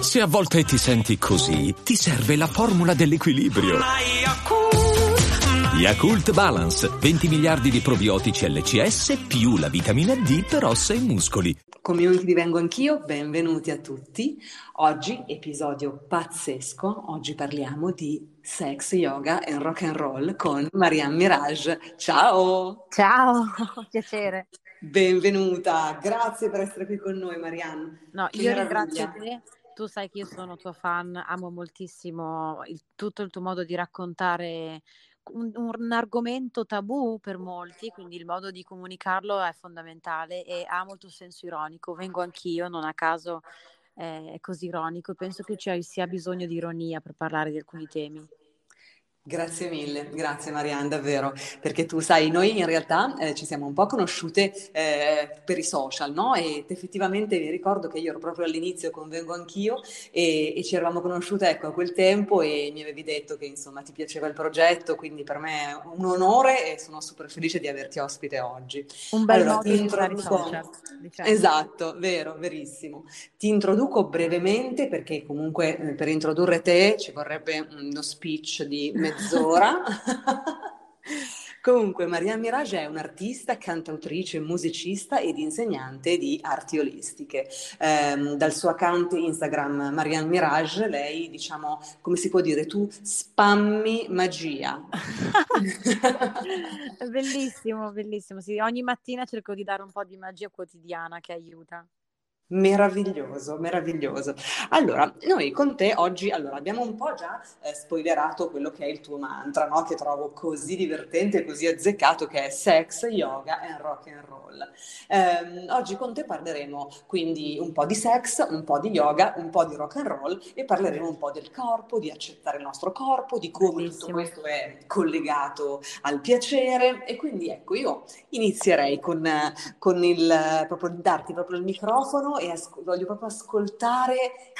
Se 0.00 0.20
a 0.20 0.26
volte 0.26 0.62
ti 0.62 0.78
senti 0.78 1.18
così, 1.18 1.74
ti 1.82 1.96
serve 1.96 2.36
la 2.36 2.46
formula 2.46 2.94
dell'equilibrio. 2.94 3.78
Yakult 5.76 6.32
Balance, 6.32 6.88
20 6.88 7.26
miliardi 7.26 7.68
di 7.68 7.80
probiotici 7.80 8.48
LCS 8.48 9.24
più 9.26 9.56
la 9.56 9.68
vitamina 9.68 10.14
D 10.14 10.46
per 10.46 10.64
ossa 10.64 10.94
e 10.94 11.00
muscoli. 11.00 11.58
Community 11.82 12.32
Vengo 12.32 12.58
Anch'io, 12.58 13.00
benvenuti 13.04 13.72
a 13.72 13.78
tutti. 13.78 14.40
Oggi 14.76 15.24
episodio 15.26 16.04
pazzesco, 16.08 17.10
oggi 17.12 17.34
parliamo 17.34 17.90
di 17.90 18.36
sex, 18.40 18.92
yoga 18.92 19.42
e 19.42 19.58
rock 19.58 19.82
and 19.82 19.96
roll 19.96 20.36
con 20.36 20.68
Marianne 20.72 21.16
Mirage. 21.16 21.80
Ciao! 21.96 22.86
Ciao, 22.88 23.44
piacere. 23.90 24.46
Benvenuta, 24.84 25.98
grazie 26.00 26.50
per 26.50 26.60
essere 26.60 26.86
qui 26.86 26.96
con 26.96 27.14
noi 27.14 27.38
Marianne. 27.38 28.08
No, 28.12 28.28
che 28.30 28.42
io 28.42 28.50
meraviglia. 28.50 28.82
ringrazio 28.82 29.12
te 29.22 29.42
tu 29.74 29.86
sai 29.86 30.08
che 30.08 30.18
io 30.18 30.26
sono 30.26 30.56
tua 30.56 30.72
fan, 30.72 31.16
amo 31.16 31.50
moltissimo 31.50 32.62
il, 32.66 32.80
tutto 32.94 33.22
il 33.22 33.30
tuo 33.30 33.42
modo 33.42 33.64
di 33.64 33.74
raccontare 33.74 34.82
un, 35.32 35.50
un, 35.54 35.92
argomento 35.92 36.64
tabù 36.64 37.18
per 37.20 37.38
molti, 37.38 37.88
quindi 37.88 38.16
il 38.16 38.24
modo 38.24 38.50
di 38.50 38.62
comunicarlo 38.62 39.42
è 39.42 39.52
fondamentale 39.52 40.44
e 40.44 40.64
amo 40.68 40.92
il 40.92 40.98
tuo 40.98 41.08
senso 41.08 41.46
ironico. 41.46 41.94
Vengo 41.94 42.22
anch'io, 42.22 42.68
non 42.68 42.84
a 42.84 42.94
caso 42.94 43.40
eh, 43.96 44.32
è 44.34 44.40
così 44.40 44.66
ironico, 44.66 45.14
penso 45.14 45.42
che 45.42 45.56
ci 45.56 45.82
sia 45.82 46.06
bisogno 46.06 46.46
di 46.46 46.54
ironia 46.54 47.00
per 47.00 47.14
parlare 47.16 47.50
di 47.50 47.58
alcuni 47.58 47.86
temi. 47.86 48.24
Grazie 49.26 49.70
mille, 49.70 50.10
grazie 50.12 50.52
Marianne, 50.52 50.88
davvero, 50.88 51.32
perché 51.58 51.86
tu 51.86 51.98
sai, 52.00 52.30
noi 52.30 52.58
in 52.58 52.66
realtà 52.66 53.16
eh, 53.16 53.34
ci 53.34 53.46
siamo 53.46 53.64
un 53.64 53.72
po' 53.72 53.86
conosciute 53.86 54.52
eh, 54.70 55.40
per 55.42 55.56
i 55.56 55.62
social, 55.62 56.12
no? 56.12 56.34
Ed 56.34 56.66
effettivamente 56.68 57.38
mi 57.38 57.48
ricordo 57.48 57.88
che 57.88 58.00
io 58.00 58.10
ero 58.10 58.18
proprio 58.18 58.44
all'inizio, 58.44 58.90
convengo 58.90 59.32
anch'io, 59.32 59.80
e, 60.10 60.52
e 60.54 60.62
ci 60.62 60.74
eravamo 60.74 61.00
conosciute 61.00 61.48
ecco, 61.48 61.68
a 61.68 61.72
quel 61.72 61.94
tempo 61.94 62.42
e 62.42 62.70
mi 62.74 62.82
avevi 62.82 63.02
detto 63.02 63.38
che 63.38 63.46
insomma 63.46 63.80
ti 63.80 63.92
piaceva 63.92 64.26
il 64.26 64.34
progetto, 64.34 64.94
quindi 64.94 65.22
per 65.22 65.38
me 65.38 65.70
è 65.70 65.80
un 65.94 66.04
onore 66.04 66.74
e 66.74 66.78
sono 66.78 67.00
super 67.00 67.30
felice 67.30 67.58
di 67.60 67.68
averti 67.68 68.00
ospite 68.00 68.40
oggi. 68.40 68.84
Un 69.12 69.24
bel 69.24 69.40
allora, 69.40 69.54
modo 69.54 69.68
di 69.70 69.78
introduco... 69.78 70.20
social, 70.20 70.68
diciamo. 71.00 71.28
Esatto, 71.30 71.94
vero, 71.96 72.36
verissimo. 72.38 73.06
Ti 73.38 73.48
introduco 73.48 74.04
brevemente 74.04 74.86
perché 74.86 75.24
comunque 75.24 75.78
eh, 75.78 75.94
per 75.94 76.08
introdurre 76.08 76.60
te 76.60 76.96
ci 76.98 77.10
vorrebbe 77.10 77.66
uno 77.70 78.02
speech 78.02 78.64
di 78.64 79.12
mezz'ora. 79.14 79.82
Comunque, 81.64 82.04
Maria 82.04 82.36
Mirage 82.36 82.78
è 82.78 82.84
un'artista, 82.84 83.56
cantautrice, 83.56 84.38
musicista 84.38 85.18
ed 85.18 85.38
insegnante 85.38 86.18
di 86.18 86.38
arti 86.42 86.78
olistiche. 86.78 87.48
Eh, 87.78 88.36
dal 88.36 88.52
suo 88.52 88.68
account 88.68 89.14
Instagram 89.14 89.90
Marianne 89.94 90.28
Mirage, 90.28 90.86
lei, 90.88 91.30
diciamo, 91.30 91.80
come 92.02 92.16
si 92.16 92.28
può 92.28 92.42
dire, 92.42 92.66
tu 92.66 92.86
spammi 92.90 94.08
magia. 94.10 94.78
bellissimo, 97.10 97.92
bellissimo. 97.92 98.42
Sì, 98.42 98.58
ogni 98.58 98.82
mattina 98.82 99.24
cerco 99.24 99.54
di 99.54 99.64
dare 99.64 99.82
un 99.82 99.90
po' 99.90 100.04
di 100.04 100.18
magia 100.18 100.50
quotidiana 100.50 101.18
che 101.20 101.32
aiuta. 101.32 101.82
Meraviglioso, 102.46 103.56
meraviglioso. 103.56 104.34
Allora, 104.68 105.10
noi 105.22 105.50
con 105.50 105.76
te 105.76 105.94
oggi 105.96 106.28
allora, 106.28 106.56
abbiamo 106.56 106.82
un 106.82 106.94
po' 106.94 107.14
già 107.14 107.40
eh, 107.62 107.72
spoilerato 107.72 108.50
quello 108.50 108.70
che 108.70 108.84
è 108.84 108.88
il 108.88 109.00
tuo 109.00 109.16
mantra, 109.16 109.66
no? 109.66 109.82
che 109.82 109.94
trovo 109.94 110.30
così 110.32 110.76
divertente 110.76 111.38
e 111.38 111.44
così 111.46 111.66
azzeccato, 111.66 112.26
che 112.26 112.44
è 112.44 112.50
sex, 112.50 113.08
yoga 113.08 113.62
e 113.62 113.78
rock 113.80 114.08
and 114.08 114.24
roll. 114.26 114.60
Eh, 115.08 115.70
oggi 115.70 115.96
con 115.96 116.12
te 116.12 116.24
parleremo 116.24 116.90
quindi 117.06 117.58
un 117.58 117.72
po' 117.72 117.86
di 117.86 117.94
sex, 117.94 118.46
un 118.50 118.62
po' 118.62 118.78
di 118.78 118.90
yoga, 118.90 119.32
un 119.38 119.48
po' 119.48 119.64
di 119.64 119.74
rock 119.74 119.96
and 119.96 120.06
roll 120.06 120.42
e 120.52 120.66
parleremo 120.66 121.08
un 121.08 121.16
po' 121.16 121.30
del 121.30 121.50
corpo, 121.50 121.98
di 121.98 122.10
accettare 122.10 122.58
il 122.58 122.62
nostro 122.62 122.92
corpo, 122.92 123.38
di 123.38 123.50
come 123.50 123.76
Bellissimo. 123.76 124.00
tutto 124.00 124.12
questo 124.12 124.44
è 124.44 124.78
collegato 124.86 125.80
al 126.02 126.20
piacere. 126.20 127.06
E 127.06 127.16
quindi 127.16 127.48
ecco, 127.48 127.74
io 127.74 128.04
inizierei 128.30 129.00
con, 129.00 129.26
con 129.78 130.04
il 130.04 130.64
proprio 130.68 130.90
darti 130.94 131.32
proprio 131.32 131.56
il 131.56 131.64
microfono 131.64 132.33
e 132.38 132.50
as- 132.50 132.70
voglio 132.82 133.06
proprio 133.06 133.28
ascoltare 133.28 134.16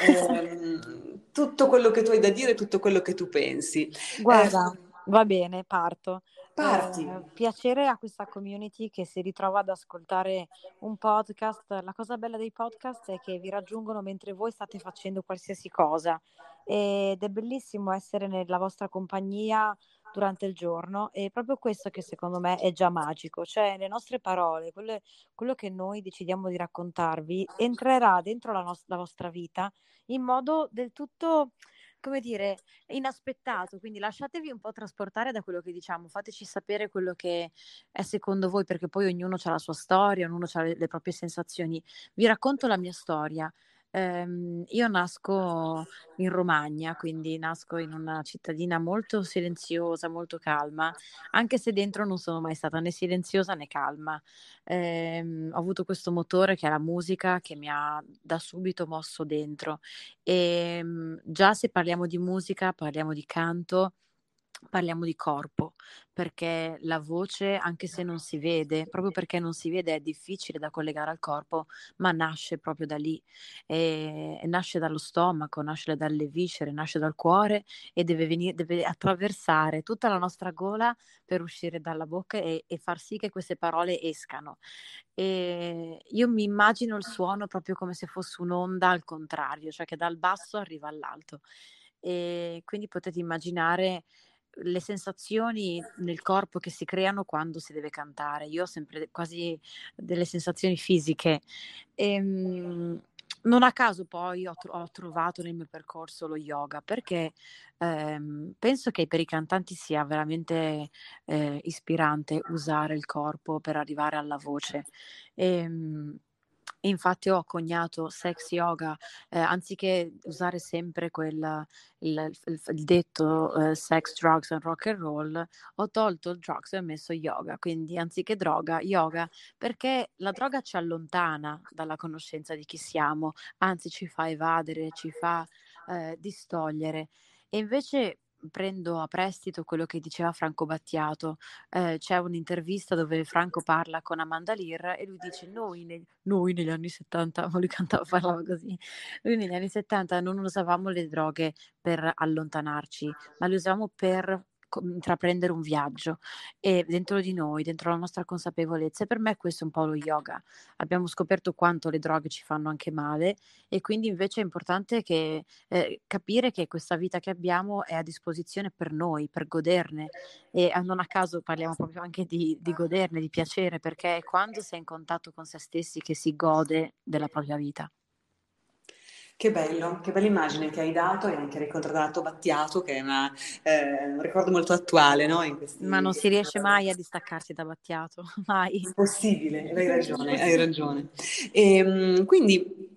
ehm, 0.07 1.21
tutto 1.33 1.67
quello 1.67 1.91
che 1.91 2.03
tu 2.03 2.11
hai 2.11 2.21
da 2.21 2.31
dire, 2.31 2.55
tutto 2.55 2.79
quello 2.79 3.01
che 3.01 3.15
tu 3.15 3.29
pensi. 3.29 3.91
Guarda, 4.21 4.73
eh, 4.73 4.79
va 5.07 5.25
bene, 5.25 5.65
parto. 5.65 6.23
Parti. 6.55 7.05
Eh, 7.05 7.23
piacere 7.33 7.89
a 7.89 7.97
questa 7.97 8.27
community 8.27 8.89
che 8.89 9.05
si 9.05 9.21
ritrova 9.21 9.61
ad 9.61 9.69
ascoltare 9.69 10.49
un 10.81 10.97
podcast. 10.97 11.65
La 11.83 11.93
cosa 11.93 12.17
bella 12.17 12.37
dei 12.37 12.53
podcast 12.53 13.11
è 13.11 13.19
che 13.19 13.39
vi 13.39 13.51
raggiungono 13.51 14.03
mentre 14.03 14.33
voi 14.33 14.53
state 14.53 14.79
facendo 14.79 15.23
qualsiasi 15.23 15.69
cosa 15.69 16.21
ed 16.65 17.23
è 17.23 17.29
bellissimo 17.29 17.93
essere 17.93 18.27
nella 18.27 18.56
vostra 18.56 18.89
compagnia 18.89 19.77
durante 20.14 20.47
il 20.47 20.54
giorno 20.54 21.10
e 21.12 21.30
proprio 21.32 21.56
questo 21.56 21.91
che 21.91 22.00
secondo 22.00 22.38
me 22.38 22.56
è 22.56 22.70
già 22.70 22.88
magico, 22.88 23.44
cioè 23.44 23.76
le 23.76 23.88
nostre 23.88 24.20
parole, 24.20 24.70
quelle, 24.72 25.02
quello 25.34 25.54
che 25.56 25.70
noi 25.70 26.02
decidiamo 26.02 26.48
di 26.48 26.56
raccontarvi 26.56 27.44
entrerà 27.56 28.20
dentro 28.22 28.52
la, 28.52 28.62
nos- 28.62 28.84
la 28.86 28.97
vostra 28.97 29.28
vita 29.28 29.70
in 30.06 30.22
modo 30.22 30.69
del 30.70 30.92
tutto 30.92 31.50
come 31.98 32.20
dire, 32.20 32.58
inaspettato, 32.88 33.78
quindi 33.78 33.98
lasciatevi 33.98 34.50
un 34.50 34.60
po' 34.60 34.72
trasportare 34.72 35.32
da 35.32 35.41
quello 35.42 35.62
che 35.62 35.72
diciamo, 35.72 36.06
fateci 36.06 36.44
sapere 36.44 36.91
quello 36.91 37.14
che 37.14 37.50
è 37.91 38.02
secondo 38.02 38.50
voi, 38.50 38.64
perché 38.64 38.88
poi 38.88 39.06
ognuno 39.06 39.36
ha 39.42 39.50
la 39.50 39.58
sua 39.58 39.72
storia, 39.72 40.26
ognuno 40.26 40.46
ha 40.52 40.62
le, 40.62 40.76
le 40.76 40.86
proprie 40.86 41.14
sensazioni. 41.14 41.82
Vi 42.12 42.26
racconto 42.26 42.66
la 42.66 42.76
mia 42.76 42.92
storia. 42.92 43.50
Ehm, 43.97 44.65
io 44.69 44.88
nasco 44.88 45.87
in 46.16 46.28
Romagna, 46.31 46.97
quindi 46.97 47.38
nasco 47.38 47.77
in 47.77 47.93
una 47.93 48.22
cittadina 48.22 48.78
molto 48.81 49.22
silenziosa, 49.22 50.09
molto 50.09 50.38
calma, 50.38 50.93
anche 51.31 51.59
se 51.59 51.72
dentro 51.72 52.05
non 52.05 52.19
sono 52.19 52.41
mai 52.41 52.55
stata 52.56 52.81
né 52.81 52.91
silenziosa 52.91 53.55
né 53.55 53.66
calma. 53.69 54.21
Ehm, 54.65 55.50
ho 55.53 55.59
avuto 55.59 55.84
questo 55.84 56.10
motore 56.10 56.56
che 56.56 56.66
è 56.66 56.71
la 56.71 56.78
musica 56.81 57.41
che 57.41 57.55
mi 57.56 57.69
ha 57.71 58.03
da 58.21 58.38
subito 58.38 58.87
mosso 58.87 59.25
dentro. 59.25 59.78
E 60.22 60.78
ehm, 60.81 61.21
già 61.25 61.55
se 61.55 61.69
parliamo 61.69 62.06
di 62.06 62.19
musica, 62.19 62.72
parliamo 62.72 63.12
di 63.12 63.25
canto, 63.25 63.93
parliamo 64.69 65.04
di 65.04 65.14
corpo, 65.14 65.75
perché 66.12 66.78
la 66.82 66.98
voce, 67.00 67.56
anche 67.56 67.86
se 67.86 68.02
non 68.02 68.19
si 68.19 68.38
vede, 68.38 68.86
proprio 68.86 69.10
perché 69.12 69.38
non 69.38 69.52
si 69.52 69.70
vede, 69.70 69.94
è 69.94 70.00
difficile 70.00 70.58
da 70.58 70.70
collegare 70.70 71.10
al 71.10 71.19
corpo, 71.19 71.66
ma 71.97 72.12
nasce 72.12 72.58
proprio 72.58 72.86
da 72.86 72.97
lì, 72.97 73.20
e, 73.66 74.38
e 74.42 74.47
nasce 74.47 74.78
dallo 74.78 74.98
stomaco, 74.98 75.62
nasce 75.62 75.97
dalle 75.97 76.26
viscere, 76.26 76.72
nasce 76.72 76.98
dal 76.98 77.14
cuore 77.14 77.64
e 77.92 78.04
deve, 78.04 78.26
venire, 78.26 78.54
deve 78.54 78.84
attraversare 78.84 79.82
tutta 79.82 80.08
la 80.08 80.19
nostra 80.19 80.50
gola 80.50 80.94
per 81.25 81.41
uscire 81.42 81.81
dalla 81.81 82.06
bocca 82.06 82.38
e, 82.38 82.64
e 82.66 82.78
far 82.78 82.98
sì 82.98 83.16
che 83.16 83.31
queste 83.31 83.56
parole 83.56 84.00
escano. 84.00 84.58
E 85.14 86.00
io 86.08 86.28
mi 86.28 86.42
immagino 86.42 86.96
il 86.96 87.04
suono 87.04 87.46
proprio 87.46 87.75
come 87.75 87.94
se 87.94 88.06
fosse 88.06 88.42
un'onda 88.42 88.91
al 88.91 89.04
contrario, 89.04 89.70
cioè 89.70 89.86
che 89.86 89.96
dal 89.96 90.16
basso 90.19 90.56
arriva 90.58 90.88
all'alto. 90.88 91.41
E 92.00 92.62
quindi 92.64 92.88
potete 92.88 93.19
immaginare 93.19 94.04
le 94.56 94.81
sensazioni 94.81 95.82
nel 95.98 96.22
corpo 96.22 96.59
che 96.59 96.70
si 96.70 96.84
creano 96.84 97.25
quando 97.25 97.59
si 97.59 97.72
deve 97.72 97.91
cantare. 97.91 98.47
Io 98.47 98.62
ho 98.62 98.66
sempre 98.66 99.09
quasi 99.10 99.59
delle 99.94 100.25
sensazioni 100.25 100.76
fisiche. 100.76 101.41
E, 101.94 102.12
ehm, 102.15 103.00
non 103.43 103.62
a 103.62 103.72
caso 103.72 104.04
poi 104.06 104.47
ho, 104.47 104.54
ho, 104.69 104.91
trovato 104.91 105.43
nel 105.43 105.54
mio 105.54 105.66
percorso 105.69 106.26
lo 106.26 106.37
yoga 106.37 106.81
perché 106.81 107.32
ehm, 107.78 108.54
penso 108.59 108.91
che 108.91 109.06
per 109.06 109.20
i 109.20 109.26
cantanti 109.26 109.75
sia 109.75 110.04
veramente 110.04 110.91
eh, 111.26 111.60
ispirante 111.64 112.41
usare 112.48 112.94
il 112.94 113.04
corpo 113.04 113.60
per 113.60 113.76
arrivare 113.76 114.16
alla 114.16 114.38
voce. 114.38 114.84
E, 115.34 115.69
Infatti 116.87 117.31
ho 117.31 117.45
coniato 117.45 118.08
sex 118.11 118.50
yoga, 118.53 118.94
eh, 119.31 119.38
anziché 119.38 120.12
usare 120.25 120.58
sempre 120.58 121.11
quel, 121.11 121.67
il, 122.00 122.31
il, 122.44 122.61
il 122.67 122.85
detto 122.85 123.55
eh, 123.70 123.75
sex, 123.75 124.19
drugs 124.20 124.50
and 124.50 124.62
rock 124.62 124.87
and 124.88 124.99
roll, 124.99 125.49
ho 125.76 125.91
tolto 125.91 126.31
il 126.31 126.38
drugs 126.38 126.73
e 126.75 126.79
ho 126.79 126.82
messo 126.82 127.12
yoga, 127.14 127.56
quindi 127.58 127.97
anziché 127.97 128.37
droga, 128.37 128.81
yoga, 128.81 129.26
perché 129.56 130.11
la 130.17 130.31
droga 130.32 130.61
ci 130.61 130.76
allontana 130.76 131.58
dalla 131.70 131.97
conoscenza 131.97 132.55
di 132.55 132.64
chi 132.64 132.76
siamo, 132.76 133.32
anzi 133.58 133.88
ci 133.88 134.06
fa 134.06 134.29
evadere, 134.29 134.91
ci 134.93 135.11
fa 135.11 135.47
eh, 135.88 136.17
distogliere. 136.19 137.08
E 137.49 137.58
invece 137.58 138.19
prendo 138.50 139.00
a 139.00 139.06
prestito 139.06 139.64
quello 139.64 139.87
che 139.87 140.00
diceva 140.00 140.32
Franco 140.32 140.67
Battiato. 140.67 141.37
Eh, 141.70 141.96
c'è 141.99 142.19
un'intervista 142.19 142.94
dove 142.94 143.25
Franco 143.25 143.62
parla 143.62 144.02
con 144.02 144.20
Amanda 144.20 144.55
Lear 144.55 144.96
e 144.99 145.06
lui 145.06 145.19
dice: 145.19 145.46
Noi, 145.46 145.85
ne- 145.85 146.05
noi 146.23 146.52
negli 146.52 146.70
anni 146.70 146.88
70, 146.88 147.49
ma 147.50 147.58
lui 147.58 147.69
cantava, 147.69 148.05
parlava 148.08 148.43
così. 148.43 148.76
Noi 149.23 149.37
negli 149.37 149.55
anni 149.55 149.69
70 149.69 150.20
non 150.20 150.38
usavamo 150.38 150.88
le 150.91 151.08
droghe 151.08 151.52
per 151.81 152.12
allontanarci, 152.14 153.17
ma 153.38 153.46
le 153.46 153.56
usavamo 153.56 153.91
per 153.94 154.43
intraprendere 154.82 155.53
un 155.53 155.61
viaggio 155.61 156.19
e 156.61 156.85
dentro 156.87 157.21
di 157.21 157.32
noi, 157.32 157.62
dentro 157.62 157.91
la 157.91 157.97
nostra 157.97 158.25
consapevolezza. 158.25 159.05
E 159.05 159.06
per 159.06 159.19
me 159.19 159.37
questo 159.37 159.65
è 159.65 159.67
un 159.67 159.73
po' 159.73 159.87
lo 159.87 159.94
yoga. 159.94 160.43
Abbiamo 160.76 161.06
scoperto 161.06 161.53
quanto 161.53 161.91
le 161.91 161.99
droghe 161.99 162.29
ci 162.29 162.43
fanno 162.44 162.69
anche 162.69 162.91
male 162.91 163.37
e 163.69 163.81
quindi 163.81 164.09
invece 164.09 164.41
è 164.41 164.44
importante 164.44 165.03
che, 165.03 165.44
eh, 165.69 166.00
capire 166.06 166.50
che 166.50 166.67
questa 166.67 166.97
vita 166.97 167.21
che 167.21 167.31
abbiamo 167.31 167.85
è 167.85 167.94
a 167.94 168.03
disposizione 168.03 168.71
per 168.71 168.93
noi, 168.93 169.29
per 169.29 169.47
goderne. 169.47 170.09
E 170.50 170.73
non 170.82 171.00
a 171.00 171.06
caso 171.06 171.41
parliamo 171.41 171.75
proprio 171.75 172.03
anche 172.03 172.25
di, 172.25 172.56
di 172.61 172.73
goderne, 172.73 173.20
di 173.20 173.29
piacere, 173.29 173.81
perché 173.81 174.17
è 174.19 174.23
quando 174.23 174.61
sei 174.61 174.81
in 174.81 174.85
contatto 174.85 175.32
con 175.32 175.44
se 175.44 175.59
stessi 175.59 176.00
che 176.00 176.15
si 176.15 176.35
gode 176.37 176.94
della 177.03 177.29
propria 177.29 177.56
vita. 177.56 177.91
Che 179.36 179.50
bello, 179.50 180.00
che 180.00 180.12
bella 180.12 180.26
immagine 180.26 180.70
che 180.70 180.81
hai 180.81 180.92
dato 180.92 181.26
e 181.26 181.34
anche 181.34 181.58
ricordato 181.58 182.22
Battiato, 182.22 182.82
che 182.82 182.94
è 182.94 183.00
una, 183.00 183.31
eh, 183.62 184.06
un 184.06 184.22
ricordo 184.22 184.52
molto 184.52 184.72
attuale, 184.72 185.26
no? 185.26 185.38
Questi, 185.56 185.84
Ma 185.84 185.98
non 185.98 186.12
si 186.12 186.28
riesce 186.28 186.60
mai 186.60 186.88
a 186.88 186.94
distaccarsi 186.94 187.52
da 187.52 187.64
Battiato, 187.64 188.22
mai. 188.46 188.81
Impossibile, 188.81 189.72
hai 189.75 189.88
ragione, 189.88 190.40
hai 190.40 190.56
ragione. 190.56 191.08
E, 191.52 191.76
ehm, 191.76 192.25
quindi 192.25 192.94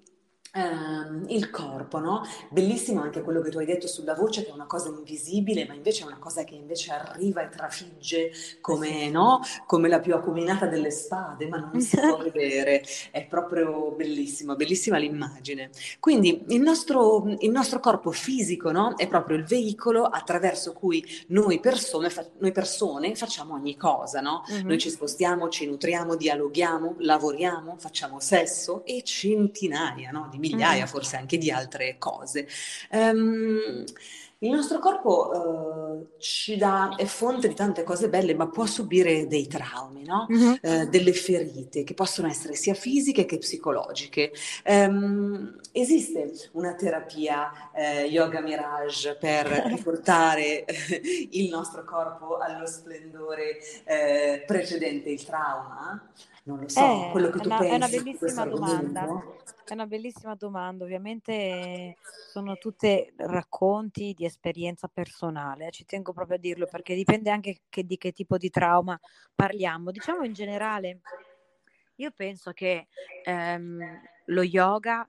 Uh, 0.57 1.25
il 1.27 1.51
corpo, 1.51 1.99
no? 1.99 2.23
Bellissimo 2.49 3.01
anche 3.01 3.21
quello 3.21 3.41
che 3.41 3.51
tu 3.51 3.59
hai 3.59 3.65
detto 3.65 3.87
sulla 3.87 4.15
voce, 4.15 4.43
che 4.43 4.49
è 4.49 4.53
una 4.53 4.65
cosa 4.65 4.89
invisibile, 4.89 5.67
ma 5.67 5.75
invece 5.75 6.03
è 6.03 6.07
una 6.07 6.17
cosa 6.17 6.43
che 6.43 6.55
invece 6.55 6.91
arriva 6.91 7.43
e 7.43 7.49
trafigge 7.49 8.31
come, 8.59 9.09
no? 9.11 9.41
come 9.67 9.87
la 9.87 9.99
più 9.99 10.15
acuminata 10.15 10.65
delle 10.65 10.89
spade, 10.89 11.47
ma 11.47 11.57
non 11.57 11.79
si 11.79 11.97
può 11.97 12.17
vedere. 12.31 12.83
È 13.11 13.23
proprio 13.25 13.91
bellissimo, 13.91 14.55
bellissima 14.55 14.97
l'immagine. 14.97 15.69
Quindi 15.99 16.43
il 16.47 16.61
nostro, 16.61 17.25
il 17.39 17.51
nostro 17.51 17.79
corpo 17.79 18.11
fisico 18.11 18.71
no? 18.71 18.95
è 18.95 19.07
proprio 19.07 19.37
il 19.37 19.43
veicolo 19.43 20.05
attraverso 20.05 20.73
cui 20.73 21.05
noi 21.27 21.59
persone, 21.59 22.09
fa- 22.09 22.25
noi 22.39 22.51
persone 22.51 23.13
facciamo 23.13 23.53
ogni 23.53 23.77
cosa. 23.77 24.21
No? 24.21 24.43
Mm-hmm. 24.51 24.67
Noi 24.67 24.77
ci 24.79 24.89
spostiamo, 24.89 25.49
ci 25.49 25.67
nutriamo, 25.67 26.15
dialoghiamo, 26.15 26.95
lavoriamo, 26.99 27.75
facciamo 27.77 28.19
sesso 28.19 28.83
e 28.85 29.03
centinaia 29.03 30.09
no? 30.09 30.27
di 30.31 30.39
migliaia 30.49 30.85
mm. 30.85 30.87
forse 30.87 31.15
anche 31.15 31.37
di 31.37 31.51
altre 31.51 31.97
cose. 31.97 32.47
Um, 32.91 33.83
il 34.39 34.51
nostro 34.51 34.77
corpo 34.77 35.31
uh, 35.31 36.19
ci 36.19 36.57
dà, 36.57 36.93
è 36.95 37.05
fonte 37.05 37.47
di 37.47 37.55
tante 37.55 37.81
cose 37.81 38.07
belle, 38.07 38.35
ma 38.35 38.47
può 38.47 38.67
subire 38.67 39.25
dei 39.25 39.47
traumi, 39.47 40.03
no? 40.03 40.27
mm-hmm. 40.31 40.55
uh, 40.61 40.89
delle 40.89 41.13
ferite 41.13 41.83
che 41.83 41.95
possono 41.95 42.27
essere 42.27 42.53
sia 42.53 42.75
fisiche 42.75 43.25
che 43.25 43.39
psicologiche. 43.39 44.31
Um, 44.65 45.59
esiste 45.71 46.49
una 46.51 46.75
terapia 46.75 47.49
uh, 47.73 48.05
Yoga 48.05 48.39
Mirage 48.41 49.15
per 49.15 49.47
riportare 49.65 50.65
il 51.31 51.49
nostro 51.49 51.83
corpo 51.83 52.37
allo 52.37 52.67
splendore 52.67 53.57
precedente 54.45 55.09
il 55.09 55.25
trauma? 55.25 55.99
Non 56.43 56.59
lo 56.59 56.69
so, 56.69 56.79
eh, 56.79 57.09
quello 57.11 57.29
che 57.29 57.39
tu 57.39 57.47
una, 57.47 57.57
pensi. 57.57 57.73
È 57.73 57.75
una 57.75 57.87
bellissima 57.87 58.45
domanda. 58.45 59.23
È 59.67 59.73
una 59.73 59.85
bellissima 59.85 60.33
domanda. 60.35 60.85
Ovviamente 60.85 61.97
sono 62.31 62.55
tutte 62.55 63.13
racconti 63.17 64.13
di 64.15 64.23
esperienza 64.23 64.87
personale. 64.87 65.71
Ci 65.71 65.83
tengo 65.83 66.13
proprio 66.13 66.37
a 66.37 66.39
dirlo 66.39 66.67
perché 66.67 66.95
dipende 66.95 67.29
anche 67.29 67.63
che, 67.67 67.83
di 67.83 67.97
che 67.97 68.13
tipo 68.13 68.37
di 68.37 68.49
trauma 68.49 68.97
parliamo. 69.35 69.91
Diciamo 69.91 70.23
in 70.23 70.31
generale, 70.31 71.01
io 71.95 72.11
penso 72.11 72.53
che 72.53 72.87
ehm, 73.25 74.01
lo 74.27 74.41
yoga 74.41 75.05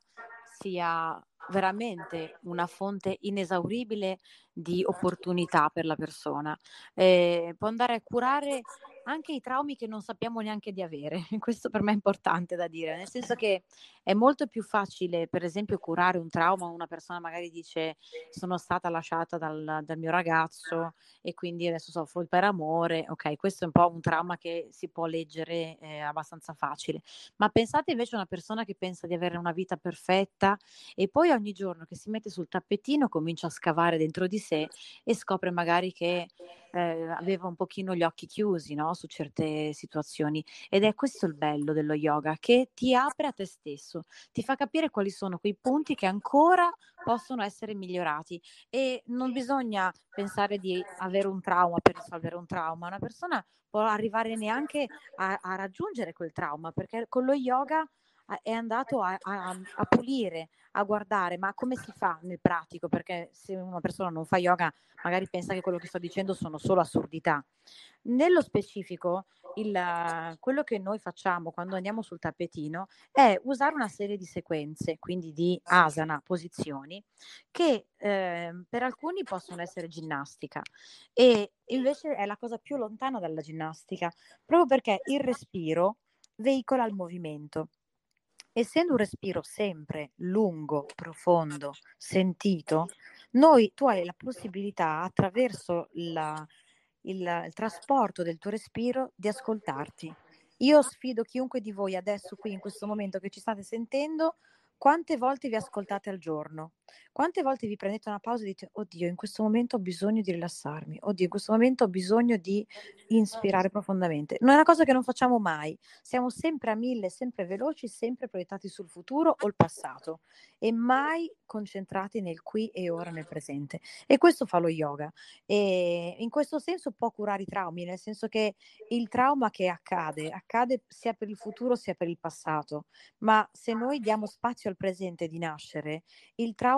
sia 0.58 1.24
veramente 1.50 2.38
una 2.42 2.66
fonte 2.66 3.16
inesauribile 3.20 4.18
di 4.52 4.82
opportunità 4.84 5.68
per 5.68 5.84
la 5.84 5.94
persona. 5.94 6.58
Eh, 6.94 7.54
può 7.56 7.68
andare 7.68 7.94
a 7.94 8.02
curare 8.02 8.62
anche 9.10 9.32
i 9.32 9.40
traumi 9.40 9.74
che 9.74 9.86
non 9.86 10.02
sappiamo 10.02 10.40
neanche 10.40 10.72
di 10.72 10.82
avere. 10.82 11.20
Questo 11.38 11.70
per 11.70 11.82
me 11.82 11.92
è 11.92 11.94
importante 11.94 12.56
da 12.56 12.68
dire, 12.68 12.96
nel 12.96 13.08
senso 13.08 13.34
che 13.34 13.64
è 14.02 14.14
molto 14.14 14.46
più 14.46 14.62
facile, 14.62 15.28
per 15.28 15.44
esempio, 15.44 15.78
curare 15.78 16.18
un 16.18 16.28
trauma. 16.28 16.66
Una 16.66 16.86
persona 16.86 17.18
magari 17.18 17.50
dice 17.50 17.96
sono 18.30 18.58
stata 18.58 18.88
lasciata 18.88 19.38
dal, 19.38 19.80
dal 19.82 19.98
mio 19.98 20.10
ragazzo 20.10 20.94
e 21.22 21.34
quindi 21.34 21.66
adesso 21.66 21.90
soffro 21.90 22.24
per 22.26 22.44
amore. 22.44 23.04
Ok, 23.08 23.36
questo 23.36 23.64
è 23.64 23.66
un 23.66 23.72
po' 23.72 23.90
un 23.90 24.00
trauma 24.00 24.36
che 24.36 24.68
si 24.70 24.88
può 24.88 25.06
leggere 25.06 25.78
eh, 25.78 26.00
abbastanza 26.00 26.52
facile. 26.52 27.02
Ma 27.36 27.48
pensate 27.48 27.92
invece 27.92 28.14
a 28.14 28.18
una 28.18 28.26
persona 28.26 28.64
che 28.64 28.74
pensa 28.74 29.06
di 29.06 29.14
avere 29.14 29.36
una 29.36 29.52
vita 29.52 29.76
perfetta 29.76 30.56
e 30.94 31.08
poi 31.08 31.30
ogni 31.30 31.52
giorno 31.52 31.84
che 31.84 31.96
si 31.96 32.10
mette 32.10 32.30
sul 32.30 32.48
tappetino 32.48 33.08
comincia 33.08 33.46
a 33.46 33.50
scavare 33.50 33.96
dentro 33.96 34.26
di 34.26 34.38
sé 34.38 34.68
e 35.04 35.14
scopre 35.14 35.50
magari 35.50 35.92
che 35.92 36.28
eh, 36.78 37.08
aveva 37.10 37.48
un 37.48 37.56
pochino 37.56 37.94
gli 37.94 38.02
occhi 38.02 38.26
chiusi 38.26 38.74
no? 38.74 38.94
su 38.94 39.06
certe 39.08 39.72
situazioni 39.72 40.44
ed 40.68 40.84
è 40.84 40.94
questo 40.94 41.26
il 41.26 41.34
bello 41.34 41.72
dello 41.72 41.94
yoga 41.94 42.36
che 42.38 42.70
ti 42.72 42.94
apre 42.94 43.26
a 43.26 43.32
te 43.32 43.44
stesso, 43.46 44.04
ti 44.30 44.42
fa 44.42 44.54
capire 44.54 44.90
quali 44.90 45.10
sono 45.10 45.38
quei 45.38 45.56
punti 45.60 45.94
che 45.94 46.06
ancora 46.06 46.70
possono 47.02 47.42
essere 47.42 47.74
migliorati 47.74 48.40
e 48.68 49.02
non 49.06 49.32
bisogna 49.32 49.92
pensare 50.08 50.58
di 50.58 50.82
avere 50.98 51.26
un 51.26 51.40
trauma 51.40 51.78
per 51.80 51.96
risolvere 51.96 52.36
un 52.36 52.46
trauma, 52.46 52.86
una 52.86 52.98
persona 52.98 53.44
può 53.68 53.80
arrivare 53.80 54.36
neanche 54.36 54.86
a, 55.16 55.38
a 55.40 55.54
raggiungere 55.56 56.12
quel 56.12 56.32
trauma 56.32 56.70
perché 56.72 57.06
con 57.08 57.24
lo 57.24 57.32
yoga 57.32 57.84
è 58.42 58.50
andato 58.50 59.00
a, 59.00 59.16
a, 59.20 59.58
a, 59.76 59.84
pulire, 59.84 60.50
a 60.72 60.82
guardare, 60.82 61.38
ma 61.38 61.54
come 61.54 61.76
si 61.76 61.92
fa 61.96 62.18
nel 62.22 62.40
pratico? 62.40 62.88
Perché 62.88 63.30
se 63.32 63.56
una 63.56 63.80
persona 63.80 64.10
non 64.10 64.24
fa 64.24 64.36
yoga, 64.36 64.72
magari 65.02 65.28
pensa 65.28 65.54
che 65.54 65.60
quello 65.60 65.78
che 65.78 65.86
sto 65.86 65.98
dicendo 65.98 66.34
sono 66.34 66.58
solo 66.58 66.80
assurdità. 66.80 67.44
Nello 68.02 68.42
specifico, 68.42 69.26
il, 69.54 70.36
quello 70.40 70.62
che 70.62 70.78
noi 70.78 70.98
facciamo 70.98 71.50
quando 71.50 71.76
andiamo 71.76 72.02
sul 72.02 72.18
tappetino 72.18 72.86
è 73.10 73.38
usare 73.44 73.74
una 73.74 73.88
serie 73.88 74.16
di 74.16 74.26
sequenze, 74.26 74.98
quindi 74.98 75.32
di 75.32 75.58
asana, 75.64 76.20
posizioni, 76.24 77.02
che 77.50 77.86
eh, 77.96 78.64
per 78.68 78.82
alcuni 78.82 79.22
possono 79.22 79.62
essere 79.62 79.88
ginnastica 79.88 80.60
e 81.12 81.52
invece 81.66 82.14
è 82.14 82.26
la 82.26 82.36
cosa 82.36 82.58
più 82.58 82.76
lontana 82.76 83.18
dalla 83.18 83.40
ginnastica, 83.40 84.12
proprio 84.44 84.66
perché 84.66 85.00
il 85.06 85.20
respiro 85.20 85.96
veicola 86.36 86.84
il 86.84 86.94
movimento 86.94 87.68
essendo 88.60 88.92
un 88.92 88.98
respiro 88.98 89.42
sempre 89.42 90.12
lungo, 90.16 90.86
profondo, 90.94 91.72
sentito, 91.96 92.88
noi, 93.32 93.72
tu 93.74 93.86
hai 93.86 94.04
la 94.04 94.14
possibilità 94.16 95.02
attraverso 95.02 95.88
la, 95.92 96.44
il, 97.02 97.42
il 97.46 97.52
trasporto 97.52 98.22
del 98.22 98.38
tuo 98.38 98.50
respiro 98.50 99.12
di 99.14 99.28
ascoltarti. 99.28 100.12
Io 100.58 100.82
sfido 100.82 101.22
chiunque 101.22 101.60
di 101.60 101.72
voi 101.72 101.94
adesso 101.94 102.34
qui 102.36 102.52
in 102.52 102.58
questo 102.58 102.86
momento 102.86 103.18
che 103.18 103.30
ci 103.30 103.40
state 103.40 103.62
sentendo 103.62 104.36
quante 104.76 105.16
volte 105.16 105.48
vi 105.48 105.54
ascoltate 105.54 106.10
al 106.10 106.18
giorno? 106.18 106.72
Quante 107.12 107.42
volte 107.42 107.66
vi 107.66 107.76
prendete 107.76 108.08
una 108.08 108.18
pausa 108.18 108.44
e 108.44 108.46
dite, 108.46 108.68
oddio, 108.72 109.08
in 109.08 109.16
questo 109.16 109.42
momento 109.42 109.76
ho 109.76 109.78
bisogno 109.78 110.20
di 110.22 110.32
rilassarmi, 110.32 110.98
oddio, 111.00 111.24
in 111.24 111.30
questo 111.30 111.52
momento 111.52 111.84
ho 111.84 111.88
bisogno 111.88 112.36
di 112.36 112.66
inspirare 113.08 113.70
profondamente. 113.70 114.36
Non 114.40 114.50
è 114.50 114.54
una 114.54 114.62
cosa 114.62 114.84
che 114.84 114.92
non 114.92 115.02
facciamo 115.02 115.38
mai, 115.38 115.76
siamo 116.02 116.30
sempre 116.30 116.70
a 116.70 116.74
mille, 116.74 117.10
sempre 117.10 117.44
veloci, 117.44 117.88
sempre 117.88 118.28
proiettati 118.28 118.68
sul 118.68 118.88
futuro 118.88 119.34
o 119.38 119.46
il 119.46 119.54
passato 119.54 120.20
e 120.58 120.72
mai 120.72 121.30
concentrati 121.44 122.20
nel 122.20 122.42
qui 122.42 122.68
e 122.68 122.90
ora, 122.90 123.10
nel 123.10 123.26
presente. 123.26 123.80
E 124.06 124.18
questo 124.18 124.46
fa 124.46 124.58
lo 124.58 124.68
yoga. 124.68 125.10
E 125.44 126.14
in 126.18 126.28
questo 126.28 126.58
senso 126.58 126.92
può 126.92 127.10
curare 127.10 127.42
i 127.42 127.46
traumi, 127.46 127.84
nel 127.84 127.98
senso 127.98 128.28
che 128.28 128.54
il 128.88 129.08
trauma 129.08 129.50
che 129.50 129.68
accade, 129.68 130.30
accade 130.30 130.82
sia 130.86 131.14
per 131.14 131.28
il 131.28 131.36
futuro 131.36 131.74
sia 131.74 131.94
per 131.94 132.08
il 132.08 132.18
passato, 132.18 132.86
ma 133.18 133.48
se 133.52 133.72
noi 133.72 133.98
diamo 133.98 134.26
spazio 134.26 134.70
al 134.70 134.76
presente 134.76 135.26
di 135.26 135.38
nascere, 135.38 136.02
il 136.36 136.54
trauma 136.54 136.77